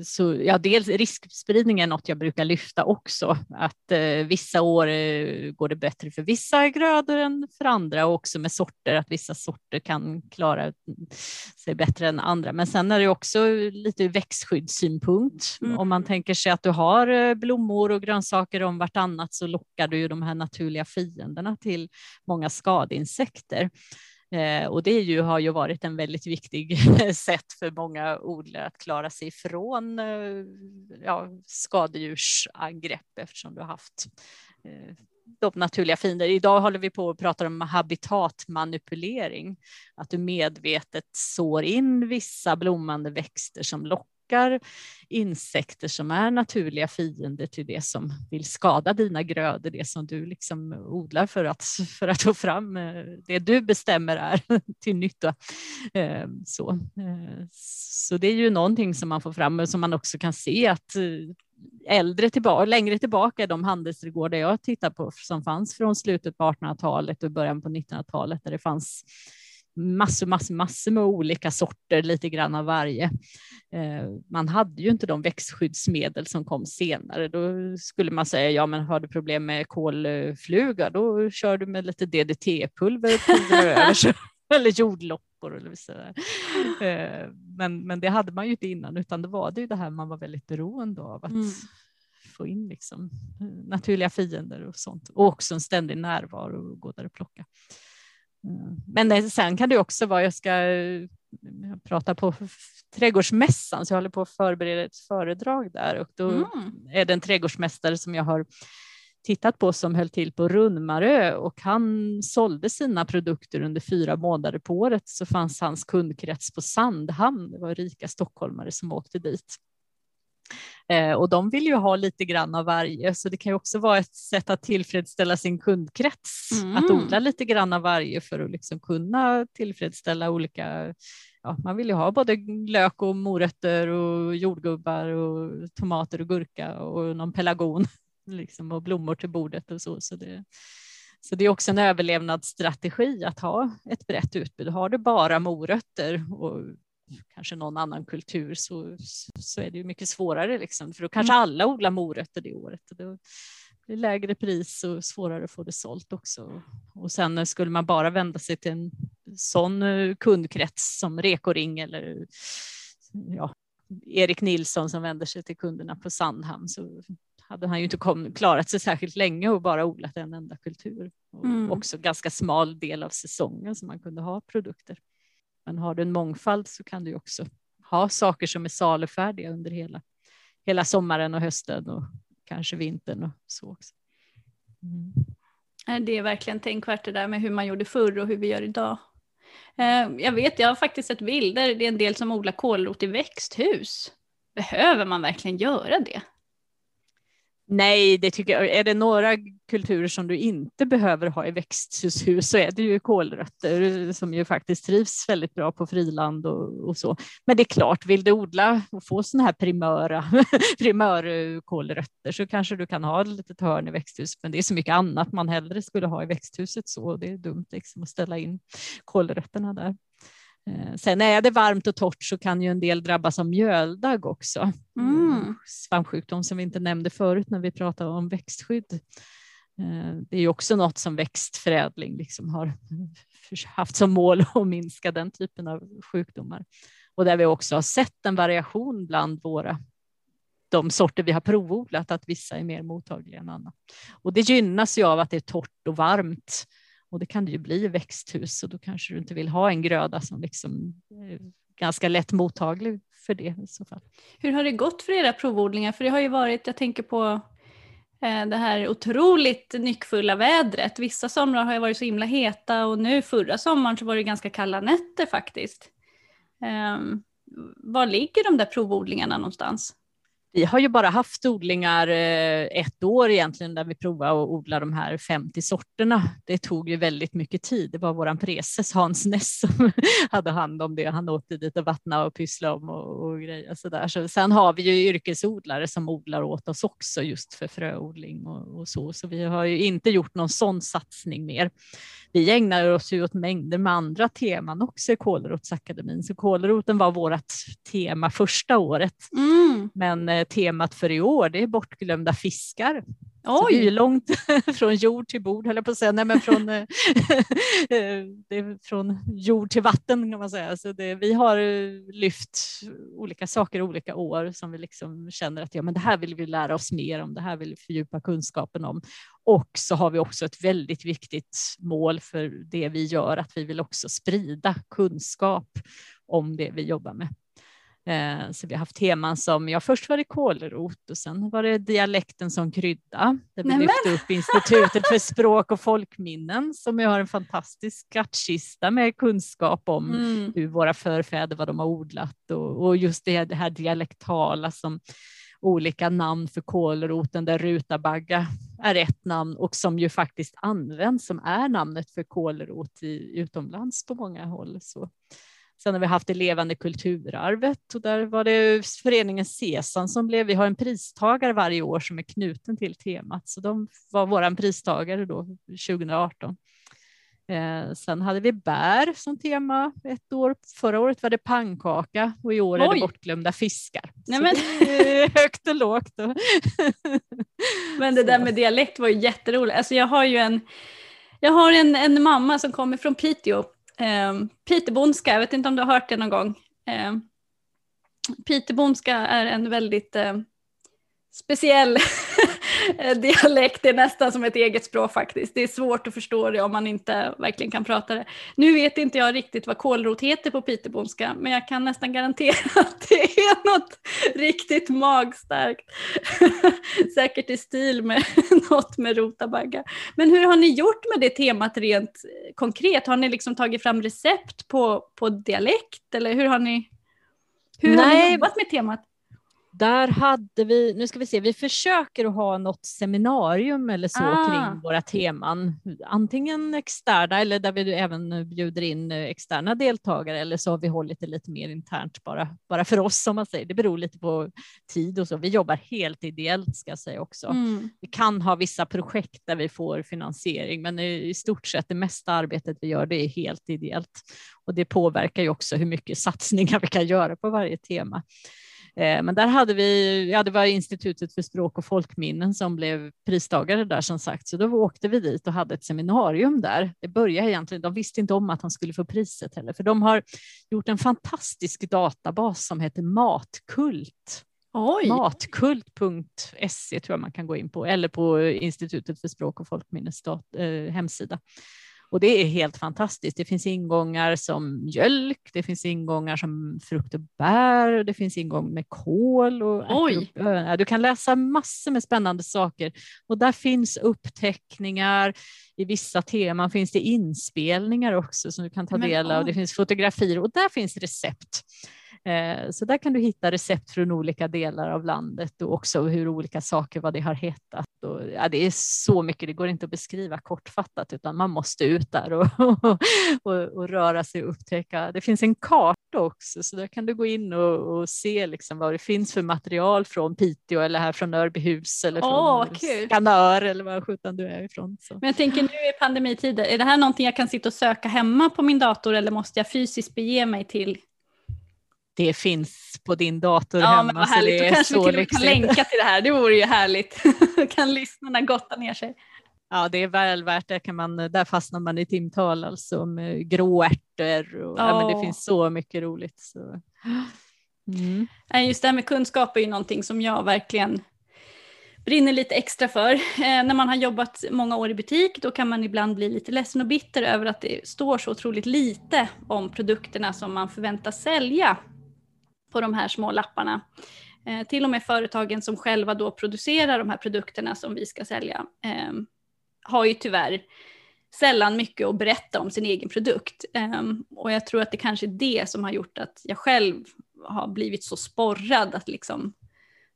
[0.04, 5.52] så ja, dels riskspridning är något jag brukar lyfta också, att eh, vissa år eh,
[5.52, 9.36] går det bättre för vissa grödor än för andra och också med sorter, att vissa
[9.36, 10.74] sorter kan klara
[11.64, 12.54] sig bättre än andra.
[12.54, 15.58] Men sen är det också lite ur växtskyddssynpunkt.
[15.62, 15.80] Mm.
[15.80, 19.88] Om man tänker sig att du har eh, blommor och grönsaker om vartannat så lockar
[19.88, 21.90] du ju de här naturliga fienderna till
[22.28, 23.70] många skadeinsekter.
[24.32, 26.78] Eh, och det ju, har ju varit en väldigt viktig
[27.16, 30.46] sätt för många odlare att klara sig ifrån eh,
[31.04, 34.06] ja, skadedjursangrepp eftersom du har haft
[34.64, 34.96] eh,
[35.40, 36.28] de naturliga fiender.
[36.28, 39.58] Idag håller vi på att prata om habitatmanipulering,
[39.96, 44.60] att du medvetet sår in vissa blommande växter som lockar lockar
[45.10, 50.26] insekter som är naturliga fiender till det som vill skada dina grödor, det som du
[50.26, 51.64] liksom odlar för att,
[52.00, 54.42] för att få fram eh, det du bestämmer är
[54.84, 55.36] till nytta.
[55.94, 59.94] Ehm, så, eh, så det är ju någonting som man får fram och som man
[59.94, 65.44] också kan se att eh, äldre tillbaka, längre tillbaka, de handelsträdgårdar jag tittar på som
[65.44, 69.04] fanns från slutet på 1800-talet och början på 1900-talet där det fanns
[69.80, 73.04] massor, massor, massor med olika sorter, lite grann av varje.
[73.72, 77.28] Eh, man hade ju inte de växtskyddsmedel som kom senare.
[77.28, 81.86] Då skulle man säga, ja men har du problem med kolfluga, då kör du med
[81.86, 83.20] lite DDT-pulver
[84.56, 85.92] eller jordloppor eller så
[86.86, 89.76] eh, Men, men det hade man ju inte innan, utan det var det ju det
[89.76, 91.26] här man var väldigt beroende av.
[91.26, 91.52] Att, mm
[92.40, 93.10] få in liksom
[93.68, 95.10] naturliga fiender och sånt.
[95.10, 97.46] Och också en ständig närvaro och gå där och plocka.
[98.44, 98.76] Mm.
[98.88, 102.34] Men sen kan det också vara, jag ska jag prata på
[102.96, 106.48] trädgårdsmässan, så jag håller på att förbereda ett föredrag där och då mm.
[106.94, 108.46] är det en trädgårdsmästare som jag har
[109.24, 114.60] tittat på som höll till på Runnmarö och han sålde sina produkter under fyra månader
[114.60, 117.52] på året så fanns hans kundkrets på Sandhamn.
[117.52, 119.56] Det var rika stockholmare som åkte dit.
[120.90, 123.80] Eh, och de vill ju ha lite grann av varje, så det kan ju också
[123.80, 126.78] vara ett sätt att tillfredsställa sin kundkrets, mm.
[126.78, 130.94] att odla lite grann av varje för att liksom kunna tillfredsställa olika
[131.44, 132.36] Ja, man vill ju ha både
[132.68, 137.86] lök och morötter och jordgubbar och tomater och gurka och någon pelargon
[138.26, 140.02] liksom, och blommor till bordet och så.
[140.02, 140.44] Så det,
[141.22, 144.68] så det är också en överlevnadsstrategi att ha ett brett utbud.
[144.68, 146.62] Har du bara morötter och
[147.34, 148.98] kanske någon annan kultur så,
[149.40, 151.42] så är det ju mycket svårare liksom, för då kanske mm.
[151.42, 152.92] alla odlar morötter det året.
[152.92, 153.18] Och då
[153.86, 156.62] blir det lägre pris och svårare att få det sålt också.
[156.96, 158.92] Och sen skulle man bara vända sig till en
[159.36, 162.28] sån eh, kundkrets som Rekoring eller
[163.12, 163.54] ja,
[164.06, 167.02] Erik Nilsson som vänder sig till kunderna på Sandhamn så
[167.50, 171.12] hade han ju inte kom, klarat sig särskilt länge och bara odlat en enda kultur.
[171.32, 171.72] Och mm.
[171.72, 175.00] också ganska smal del av säsongen som man kunde ha produkter.
[175.66, 177.46] Men har du en mångfald så kan du också
[177.90, 180.02] ha saker som är salufärdiga under hela,
[180.66, 182.04] hela sommaren och hösten och
[182.46, 183.94] kanske vintern och så också.
[184.84, 186.06] Mm.
[186.06, 188.62] Det är verkligen tänkvärt det där med hur man gjorde förr och hur vi gör
[188.62, 188.98] idag.
[189.78, 193.04] Eh, jag vet, jag har faktiskt sett bilder, det är en del som odlar kålrot
[193.04, 194.12] i växthus.
[194.56, 196.22] Behöver man verkligen göra det?
[197.72, 198.70] Nej, det tycker jag.
[198.70, 199.38] Är det några
[199.70, 204.34] kulturer som du inte behöver ha i växthushus så är det ju kolrötter eh, som
[204.34, 207.16] ju faktiskt trivs väldigt bra på friland och, och så.
[207.46, 210.26] Men det är klart, vill du odla och få sådana här primöra
[210.80, 214.34] primörkolrötter så kanske du kan ha ett litet hörn i växthus.
[214.44, 217.38] Men det är så mycket annat man hellre skulle ha i växthuset så det är
[217.38, 218.60] dumt liksom att ställa in
[219.06, 219.96] kolrötterna där.
[220.70, 224.26] Eh, sen är det varmt och torrt så kan ju en del drabbas av mjöldagg
[224.26, 224.72] också.
[225.00, 225.56] Mm.
[225.66, 228.94] Svampsjukdom som vi inte nämnde förut när vi pratade om växtskydd.
[229.80, 232.74] Eh, det är ju också något som växtförädling liksom har
[233.66, 236.66] haft som mål att minska den typen av sjukdomar.
[237.16, 239.80] Och där vi också har sett en variation bland våra
[240.72, 243.72] de sorter vi har provodlat, att vissa är mer mottagliga än andra.
[244.22, 246.68] Och det gynnas ju av att det är torrt och varmt
[247.10, 249.70] och det kan det ju bli i växthus och då kanske du inte vill ha
[249.70, 251.40] en gröda som liksom är
[251.80, 254.02] ganska lätt mottaglig för det i så fall.
[254.40, 255.92] Hur har det gått för era provodlingar?
[255.92, 257.40] För det har ju varit, jag tänker på
[258.22, 261.00] eh, det här otroligt nyckfulla vädret.
[261.00, 264.24] Vissa somrar har ju varit så himla heta och nu förra sommaren så var det
[264.24, 265.90] ganska kalla nätter faktiskt.
[266.98, 267.24] Um,
[267.76, 269.96] var ligger de där provodlingarna någonstans?
[270.52, 274.80] Vi har ju bara haft odlingar eh, ett år egentligen där vi provade att odla
[274.80, 276.24] de här 50 sorterna.
[276.46, 277.92] Det tog ju väldigt mycket tid.
[277.92, 279.92] Det var våran preses Hans Ness som
[280.32, 281.06] hade hand om det.
[281.06, 284.08] Han åkte dit och vattnade och pysslade om och, och grejer så där.
[284.08, 288.80] Så sen har vi ju yrkesodlare som odlar åt oss också just för fröodling och,
[288.80, 289.14] och så.
[289.14, 291.72] Så vi har ju inte gjort någon sån satsning mer.
[292.32, 296.24] Vi ägnar oss ju åt mängder med andra teman också i Kålrotsakademin.
[296.24, 297.44] Så kålroten var vårt
[297.92, 299.16] tema första året.
[299.38, 299.90] Mm.
[299.94, 303.04] Men temat för i år det är bortglömda fiskar.
[303.44, 303.58] Oj.
[303.60, 304.30] Så vi är långt
[304.76, 306.12] från jord till bord, höll jag på att säga.
[306.12, 306.84] Nej, men från, eh,
[308.50, 310.78] det från jord till vatten kan man säga.
[310.78, 311.58] Så det, vi har
[312.12, 312.82] lyft
[313.18, 316.46] olika saker olika år som vi liksom känner att ja, men det här vill vi
[316.46, 319.02] lära oss mer om, det här vill vi fördjupa kunskapen om.
[319.44, 323.64] Och så har vi också ett väldigt viktigt mål för det vi gör, att vi
[323.64, 325.70] vill också sprida kunskap
[326.26, 327.28] om det vi jobbar med.
[328.10, 331.64] Eh, så vi har haft teman som, ja först var det kålrot och sen var
[331.64, 333.38] det dialekten som krydda.
[333.56, 338.92] Där vi lyfte upp Institutet för språk och folkminnen som ju har en fantastisk skattkista
[338.92, 340.54] med kunskap om mm.
[340.56, 345.00] hur våra förfäder, vad de har odlat och, och just det, det här dialektala som
[345.62, 348.48] olika namn för kålroten där rutabagga
[348.84, 354.06] är ett namn och som ju faktiskt används som är namnet för kålrot i, utomlands
[354.06, 354.78] på många håll.
[354.82, 355.10] Så
[355.84, 360.46] Sen har vi haft det levande kulturarvet och där var det föreningen Sesan som blev,
[360.46, 364.56] vi har en pristagare varje år som är knuten till temat, så de var våran
[364.56, 365.48] pristagare då
[365.88, 366.58] 2018.
[367.50, 370.56] Eh, sen hade vi bär som tema ett år.
[370.76, 372.86] Förra året var det pannkaka och i år Oj.
[372.86, 374.12] är det bortglömda fiskar.
[374.28, 374.56] Nej, men...
[375.36, 376.14] högt och lågt.
[378.00, 379.78] men det där med dialekt var ju jätteroligt.
[379.78, 380.62] Alltså jag har ju en,
[381.40, 383.64] jag har en, en mamma som kommer från Piteå,
[384.00, 384.34] eh,
[384.68, 386.56] Pitebonska, jag vet inte om du har hört det någon gång.
[386.90, 387.14] Eh,
[388.48, 390.38] Pitebonska är en väldigt eh,
[391.32, 391.98] speciell
[393.16, 395.56] dialekt, det är nästan som ett eget språk faktiskt.
[395.56, 398.26] Det är svårt att förstå det om man inte verkligen kan prata det.
[398.56, 402.56] Nu vet inte jag riktigt vad kålrot heter på pitebonska, men jag kan nästan garantera
[402.82, 404.00] att det är något
[404.36, 405.90] riktigt magstarkt.
[407.16, 408.24] Säkert i stil med
[408.70, 409.84] något med rotabaggar.
[410.16, 412.22] Men hur har ni gjort med det temat rent
[412.56, 413.08] konkret?
[413.08, 416.90] Har ni liksom tagit fram recept på, på dialekt eller hur har ni,
[417.80, 419.06] hur har ni jobbat med temat?
[419.72, 424.24] Där hade vi, nu ska vi se, vi försöker att ha något seminarium eller så
[424.24, 424.46] ah.
[424.46, 425.80] kring våra teman.
[426.06, 431.20] Antingen externa eller där vi även bjuder in externa deltagare eller så har vi hållit
[431.20, 433.66] det lite mer internt bara, bara för oss som man säger.
[433.66, 434.52] Det beror lite på
[434.94, 435.38] tid och så.
[435.38, 437.48] Vi jobbar helt ideellt ska jag säga också.
[437.48, 437.90] Mm.
[438.02, 442.34] Vi kan ha vissa projekt där vi får finansiering men i stort sett det mesta
[442.34, 444.22] arbetet vi gör det är helt ideellt
[444.66, 448.24] och det påverkar ju också hur mycket satsningar vi kan göra på varje tema.
[449.00, 453.12] Eh, men där hade vi, ja det var Institutet för språk och folkminnen som blev
[453.26, 456.94] pristagare där som sagt, så då åkte vi dit och hade ett seminarium där.
[457.02, 460.02] Det började egentligen, de visste inte om att han skulle få priset heller, för de
[460.02, 460.24] har
[460.72, 464.46] gjort en fantastisk databas som heter Matkult.
[465.08, 470.22] Matkult.se tror jag man kan gå in på, eller på Institutet för språk och folkminnes
[470.58, 471.40] eh, hemsida.
[472.12, 473.38] Och det är helt fantastiskt.
[473.38, 478.74] Det finns ingångar som mjölk, det finns ingångar som frukt och bär, det finns ingång
[478.74, 479.64] med kål.
[479.64, 480.32] Och Oj.
[480.78, 482.92] Du kan läsa massor med spännande saker
[483.28, 485.34] och där finns uppteckningar.
[485.78, 489.46] I vissa teman finns det inspelningar också som du kan ta del av.
[489.46, 491.62] Det finns fotografier och där finns recept.
[492.30, 496.28] Eh, så där kan du hitta recept från olika delar av landet och också hur
[496.28, 497.86] olika saker, vad det har hetat.
[498.06, 501.84] Och, ja, det är så mycket, det går inte att beskriva kortfattat utan man måste
[501.84, 502.48] ut där och,
[503.44, 505.12] och, och röra sig och upptäcka.
[505.12, 508.94] Det finns en karta också så där kan du gå in och, se liksom vad
[508.94, 512.66] det finns för material från Piteå eller här från Örbyhus eller från oh,
[513.06, 514.98] Skanör eller var sjutton du är ifrån.
[515.02, 515.14] Så.
[515.14, 518.10] Men jag tänker nu i pandemitider, är det här någonting jag kan sitta och söka
[518.10, 520.98] hemma på min dator eller måste jag fysiskt bege mig till
[522.26, 524.04] det finns på din dator ja, hemma.
[524.04, 524.70] Men vad härligt.
[524.70, 527.24] Då kanske vi till med kan länka till det här, det vore ju härligt.
[527.76, 529.16] kan lyssnarna gotta ner sig.
[529.70, 530.80] Ja, det är väl värt det.
[530.80, 534.76] Kan man, där fastnar man i timtal, alltså med gråärtor och oh.
[534.78, 536.40] ja, men det finns så mycket roligt.
[536.40, 536.60] Så.
[537.88, 538.28] Mm.
[538.68, 541.02] Just det här med kunskap är ju någonting som jag verkligen
[542.06, 543.14] brinner lite extra för.
[543.14, 546.52] Eh, när man har jobbat många år i butik då kan man ibland bli lite
[546.52, 551.22] ledsen och bitter över att det står så otroligt lite om produkterna som man förväntas
[551.22, 551.78] sälja
[552.72, 553.82] på de här små lapparna.
[554.46, 558.26] Eh, till och med företagen som själva då producerar de här produkterna som vi ska
[558.26, 559.14] sälja eh,
[559.84, 560.62] har ju tyvärr
[561.40, 563.66] sällan mycket att berätta om sin egen produkt.
[563.74, 564.04] Eh,
[564.36, 567.06] och jag tror att det kanske är det som har gjort att jag själv
[567.44, 569.54] har blivit så sporrad att liksom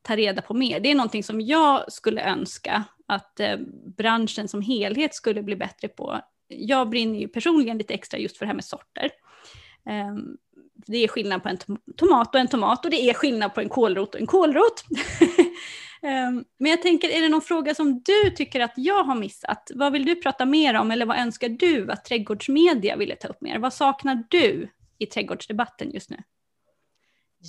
[0.01, 0.79] ta reda på mer.
[0.79, 3.57] Det är någonting som jag skulle önska att eh,
[3.97, 6.19] branschen som helhet skulle bli bättre på.
[6.47, 9.09] Jag brinner ju personligen lite extra just för det här med sorter.
[9.85, 10.37] Um,
[10.85, 11.57] det är skillnad på en
[11.97, 14.83] tomat och en tomat och det är skillnad på en kålrot och en kålrot.
[16.03, 19.71] Ehm, men jag tänker, är det någon fråga som du tycker att jag har missat?
[19.75, 23.41] Vad vill du prata mer om eller vad önskar du att trädgårdsmedia ville ta upp
[23.41, 23.59] mer?
[23.59, 24.69] Vad saknar du
[24.99, 26.17] i trädgårdsdebatten just nu?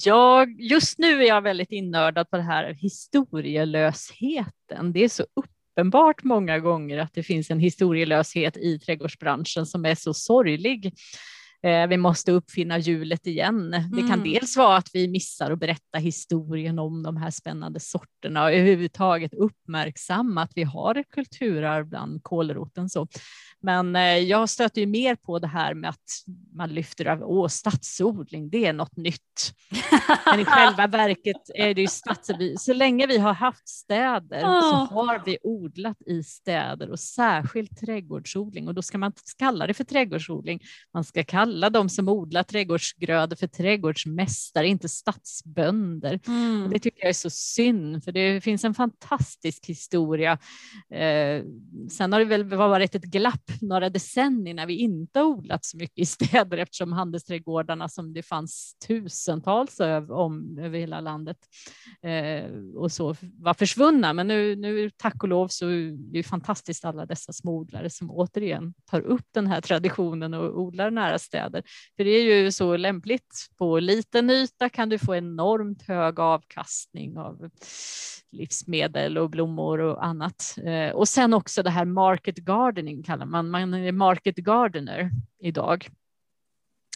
[0.04, 4.92] Jag, just nu är jag väldigt innördad på det här historielösheten.
[4.92, 9.94] Det är så uppenbart många gånger att det finns en historielöshet i trädgårdsbranschen som är
[9.94, 10.94] så sorglig.
[11.64, 13.74] Eh, vi måste uppfinna hjulet igen.
[13.74, 13.90] Mm.
[13.90, 14.32] Det kan mm.
[14.32, 19.34] dels vara att vi missar att berätta historien om de här spännande sorterna och överhuvudtaget
[19.34, 22.88] uppmärksamma att vi har ett kulturarv bland kålroten.
[22.88, 23.08] Så.
[23.62, 26.10] Men eh, jag stöter ju mer på det här med att
[26.56, 29.54] man lyfter över åh, stadsodling, det är något nytt.
[30.26, 32.58] Men i själva verket är det ju stadsodling.
[32.58, 34.60] Så länge vi har haft städer oh.
[34.60, 39.66] så har vi odlat i städer och särskilt trädgårdsodling och då ska man inte kalla
[39.66, 40.60] det för trädgårdsodling.
[40.94, 46.20] Man ska kalla kalla de som odlar trädgårdsgrödor för trädgårdsmästare, inte stadsbönder.
[46.26, 46.70] Mm.
[46.70, 50.32] Det tycker jag är så synd, för det finns en fantastisk historia.
[50.90, 51.42] Eh,
[51.90, 55.76] sen har det väl varit ett glapp några decennier när vi inte har odlat så
[55.76, 61.38] mycket i städer eftersom handelsträdgårdarna som det fanns tusentals av, om över hela landet
[62.02, 64.12] eh, och så var försvunna.
[64.12, 68.74] Men nu, nu tack och lov så är det fantastiskt alla dessa småodlare som återigen
[68.90, 71.43] tar upp den här traditionen och odlar nära städer.
[71.96, 73.46] För det är ju så lämpligt.
[73.58, 77.50] På liten yta kan du få enormt hög avkastning av
[78.32, 80.58] livsmedel och blommor och annat.
[80.64, 85.10] Eh, och sen också det här market gardening kallar man, man är market gardener
[85.42, 85.88] idag.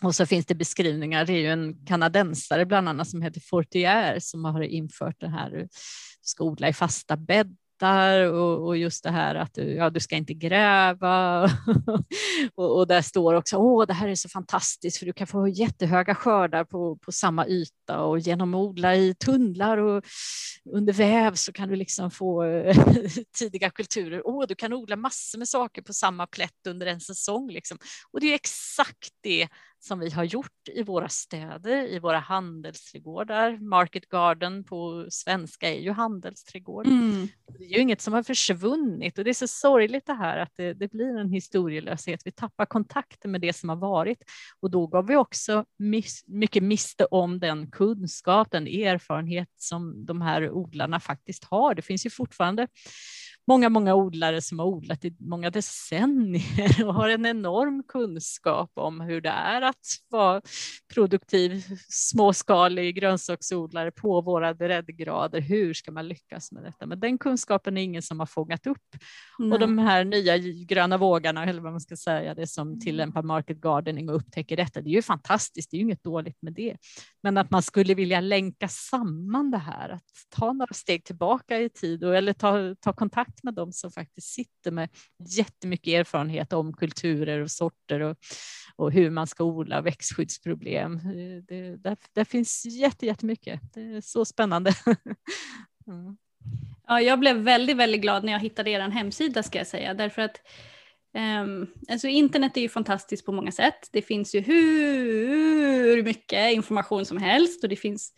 [0.02, 4.18] Och så finns det beskrivningar, det är ju en kanadensare bland annat som heter Fortier
[4.20, 5.66] som har infört det här, eh,
[6.20, 10.00] ska odla i fasta bädd hittar och, och, just det här att du, ja, du
[10.00, 11.44] ska inte gräva.
[12.54, 15.48] och, och, där står också, åh, det här är så fantastiskt för du kan få
[15.48, 20.04] jättehöga skördar på, på samma yta och genom att odla i tunnlar och
[20.72, 22.44] under väv så kan du liksom få
[23.38, 24.22] tidiga kulturer.
[24.24, 27.50] Åh, du kan odla massor med saker på samma plätt under en säsong.
[27.50, 27.78] Liksom.
[28.10, 29.48] Och det är exakt det
[29.80, 33.58] som vi har gjort i våra städer, i våra handelsträdgårdar.
[33.58, 36.86] Market Garden på svenska är ju handelsträdgård.
[36.86, 37.28] Mm.
[37.58, 40.52] Det är ju inget som har försvunnit och det är så sorgligt det här att
[40.56, 42.20] det, det, blir en historielöshet.
[42.24, 44.22] Vi tappar kontakten med det som har varit
[44.60, 50.20] och då gav vi också miss, mycket miste om den kunskap, den erfarenhet som de
[50.22, 51.74] här odlarna faktiskt har.
[51.74, 52.68] Det finns ju fortfarande
[53.48, 59.00] många, många odlare som har odlat i många decennier och har en enorm kunskap om
[59.00, 60.42] hur det är att vara
[60.94, 65.40] produktiv småskalig grönsaksodlare på våra breddgrader.
[65.40, 66.86] Hur ska man lyckas med detta?
[66.86, 68.96] Men den kunskapen är ingen som har fångat upp.
[69.38, 69.52] Nej.
[69.52, 72.80] Och de här nya gröna vågarna, eller vad man ska säga, det som mm.
[72.80, 76.42] tillämpar market gardening och upptäcker detta, det är ju fantastiskt, det är ju inget dåligt
[76.42, 76.76] med det.
[77.22, 81.70] Men att man skulle vilja länka samman det här, att ta några steg tillbaka i
[81.70, 84.88] tid och, eller ta, ta kontakt med de som faktiskt sitter med
[85.28, 88.16] jättemycket erfarenhet om kulturer och sorter och,
[88.76, 90.94] och hur man ska odla växtskyddsproblem.
[90.94, 93.60] Eh, det, där, där finns jätte, jättemycket.
[93.74, 94.72] Det är så spännande.
[95.88, 96.16] Mm.
[96.86, 100.22] Ja, jag blev väldigt, väldigt glad när jag hittade er hemsida ska jag säga, därför
[100.22, 100.40] att
[101.14, 103.88] Um, alltså internet är ju fantastiskt på många sätt.
[103.92, 108.12] Det finns ju hur mycket information som helst och det finns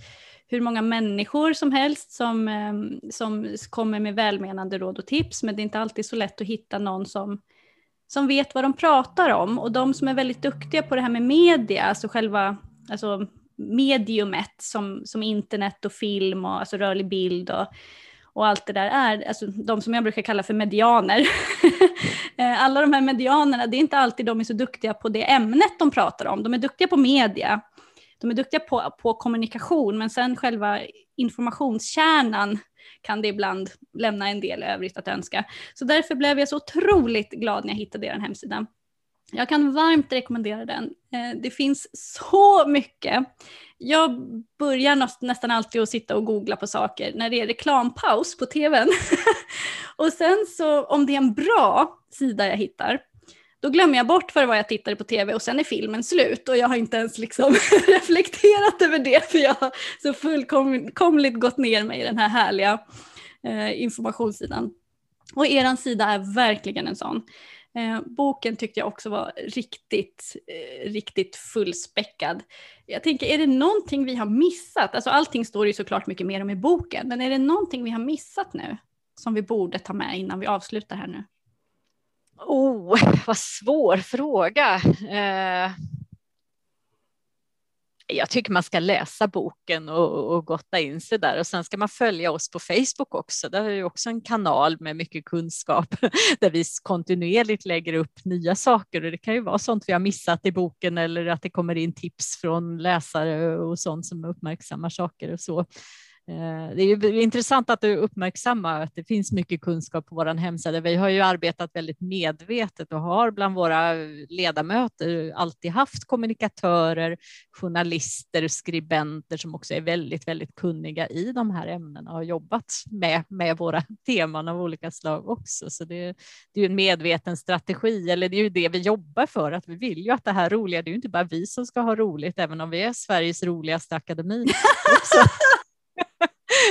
[0.50, 5.56] hur många människor som helst som, ehm, som kommer med välmenande råd och tips, men
[5.56, 7.40] det är inte alltid så lätt att hitta någon som,
[8.06, 9.58] som vet vad de pratar om.
[9.58, 12.56] Och de som är väldigt duktiga på det här med media, alltså själva
[12.90, 13.26] alltså
[13.56, 17.66] mediumet som, som internet och film och alltså rörlig bild och,
[18.32, 21.26] och allt det där är, alltså de som jag brukar kalla för medianer.
[22.36, 25.30] Eh, alla de här medianerna, det är inte alltid de är så duktiga på det
[25.30, 26.42] ämnet de pratar om.
[26.42, 27.60] De är duktiga på media,
[28.20, 30.80] de är duktiga på, på kommunikation, men sen själva
[31.16, 32.58] informationskärnan
[33.02, 35.44] kan det ibland lämna en del övrigt att önska.
[35.74, 38.66] Så därför blev jag så otroligt glad när jag hittade er hemsida.
[39.32, 40.84] Jag kan varmt rekommendera den.
[40.84, 43.24] Eh, det finns så mycket.
[43.78, 44.20] Jag
[44.58, 48.88] börjar nästan alltid att sitta och googla på saker när det är reklampaus på tvn.
[49.96, 53.00] och sen så om det är en bra sida jag hittar,
[53.60, 56.04] då glömmer jag bort vad det var jag tittade på tv och sen är filmen
[56.04, 57.52] slut och jag har inte ens liksom
[57.86, 62.78] reflekterat över det för jag har så fullkomligt gått ner mig i den här härliga
[63.46, 64.70] eh, informationssidan.
[65.34, 67.22] Och eran sida är verkligen en sån.
[67.74, 72.42] Eh, boken tyckte jag också var riktigt, eh, riktigt fullspäckad.
[72.86, 74.94] Jag tänker, är det någonting vi har missat?
[74.94, 77.90] Alltså allting står ju såklart mycket mer om i boken, men är det någonting vi
[77.90, 78.76] har missat nu
[79.20, 81.24] som vi borde ta med innan vi avslutar här nu?
[82.46, 84.80] Oh, vad svår fråga.
[85.10, 85.72] Eh,
[88.12, 91.76] jag tycker man ska läsa boken och, och gotta in sig där och sen ska
[91.76, 93.48] man följa oss på Facebook också.
[93.48, 95.94] Där är ju också en kanal med mycket kunskap
[96.40, 100.00] där vi kontinuerligt lägger upp nya saker och det kan ju vara sånt vi har
[100.00, 104.88] missat i boken eller att det kommer in tips från läsare och sånt som uppmärksammar
[104.88, 105.66] saker och så.
[106.30, 110.80] Eh, det är intressant att du uppmärksammar att det finns mycket kunskap på vår hemsida.
[110.80, 113.94] Vi har ju arbetat väldigt medvetet och har bland våra
[114.28, 117.16] ledamöter alltid haft kommunikatörer,
[117.52, 122.72] journalister, skribenter som också är väldigt, väldigt kunniga i de här ämnena och har jobbat
[122.90, 125.70] med, med våra teman av olika slag också.
[125.70, 126.14] Så det,
[126.54, 129.76] det är en medveten strategi, eller det är ju det vi jobbar för, att vi
[129.76, 131.96] vill ju att det här roliga, det är ju inte bara vi som ska ha
[131.96, 134.46] roligt, även om vi är Sveriges roligaste akademi.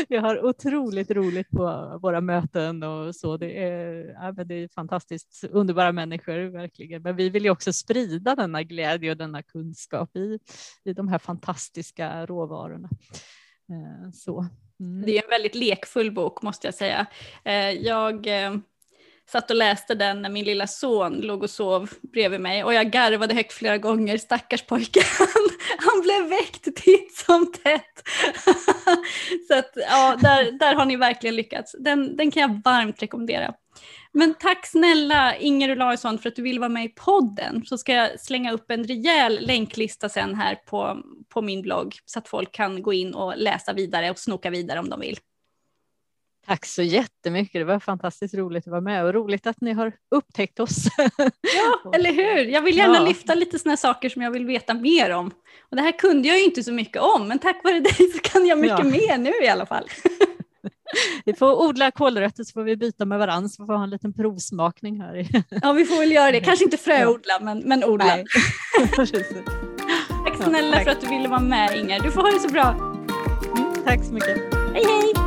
[0.09, 3.37] vi har otroligt roligt på våra möten och så.
[3.37, 7.01] Det är, ja, det är fantastiskt underbara människor verkligen.
[7.01, 10.39] Men vi vill ju också sprida denna glädje och denna kunskap i,
[10.83, 12.89] i de här fantastiska råvarorna.
[13.69, 14.45] Eh, så.
[14.79, 15.05] Mm.
[15.05, 17.05] Det är en väldigt lekfull bok måste jag säga.
[17.45, 18.55] Eh, jag eh,
[19.31, 22.91] satt och läste den när min lilla son låg och sov bredvid mig och jag
[22.91, 25.03] garvade högt flera gånger, stackars pojken,
[25.79, 28.07] Han, blev väckt titt som tätt.
[29.47, 31.75] Så att ja, där, där har ni verkligen lyckats.
[31.79, 33.53] Den, den kan jag varmt rekommendera.
[34.11, 37.65] Men tack snälla Inger Olausson för att du vill vara med i podden.
[37.65, 42.19] Så ska jag slänga upp en rejäl länklista sen här på, på min blogg så
[42.19, 45.17] att folk kan gå in och läsa vidare och snoka vidare om de vill.
[46.49, 47.61] Tack så jättemycket.
[47.61, 50.85] Det var fantastiskt roligt att vara med och roligt att ni har upptäckt oss.
[51.55, 52.45] Ja, eller hur?
[52.45, 53.05] Jag vill gärna ja.
[53.07, 55.31] lyfta lite sådana saker som jag vill veta mer om.
[55.69, 58.19] Och det här kunde jag ju inte så mycket om, men tack vare dig så
[58.21, 58.85] kan jag mycket ja.
[58.85, 59.83] mer nu i alla fall.
[61.25, 63.89] Vi får odla kålrötter så får vi byta med varandra så får vi ha en
[63.89, 65.27] liten provsmakning här.
[65.61, 66.39] Ja, vi får väl göra det.
[66.39, 68.17] Kanske inte fröodla, men, men odla.
[68.95, 70.83] tack snälla ja, tack.
[70.83, 71.99] för att du ville vara med Inger.
[71.99, 72.69] Du får ha det så bra.
[73.57, 74.37] Mm, tack så mycket.
[74.73, 75.18] Hej hej!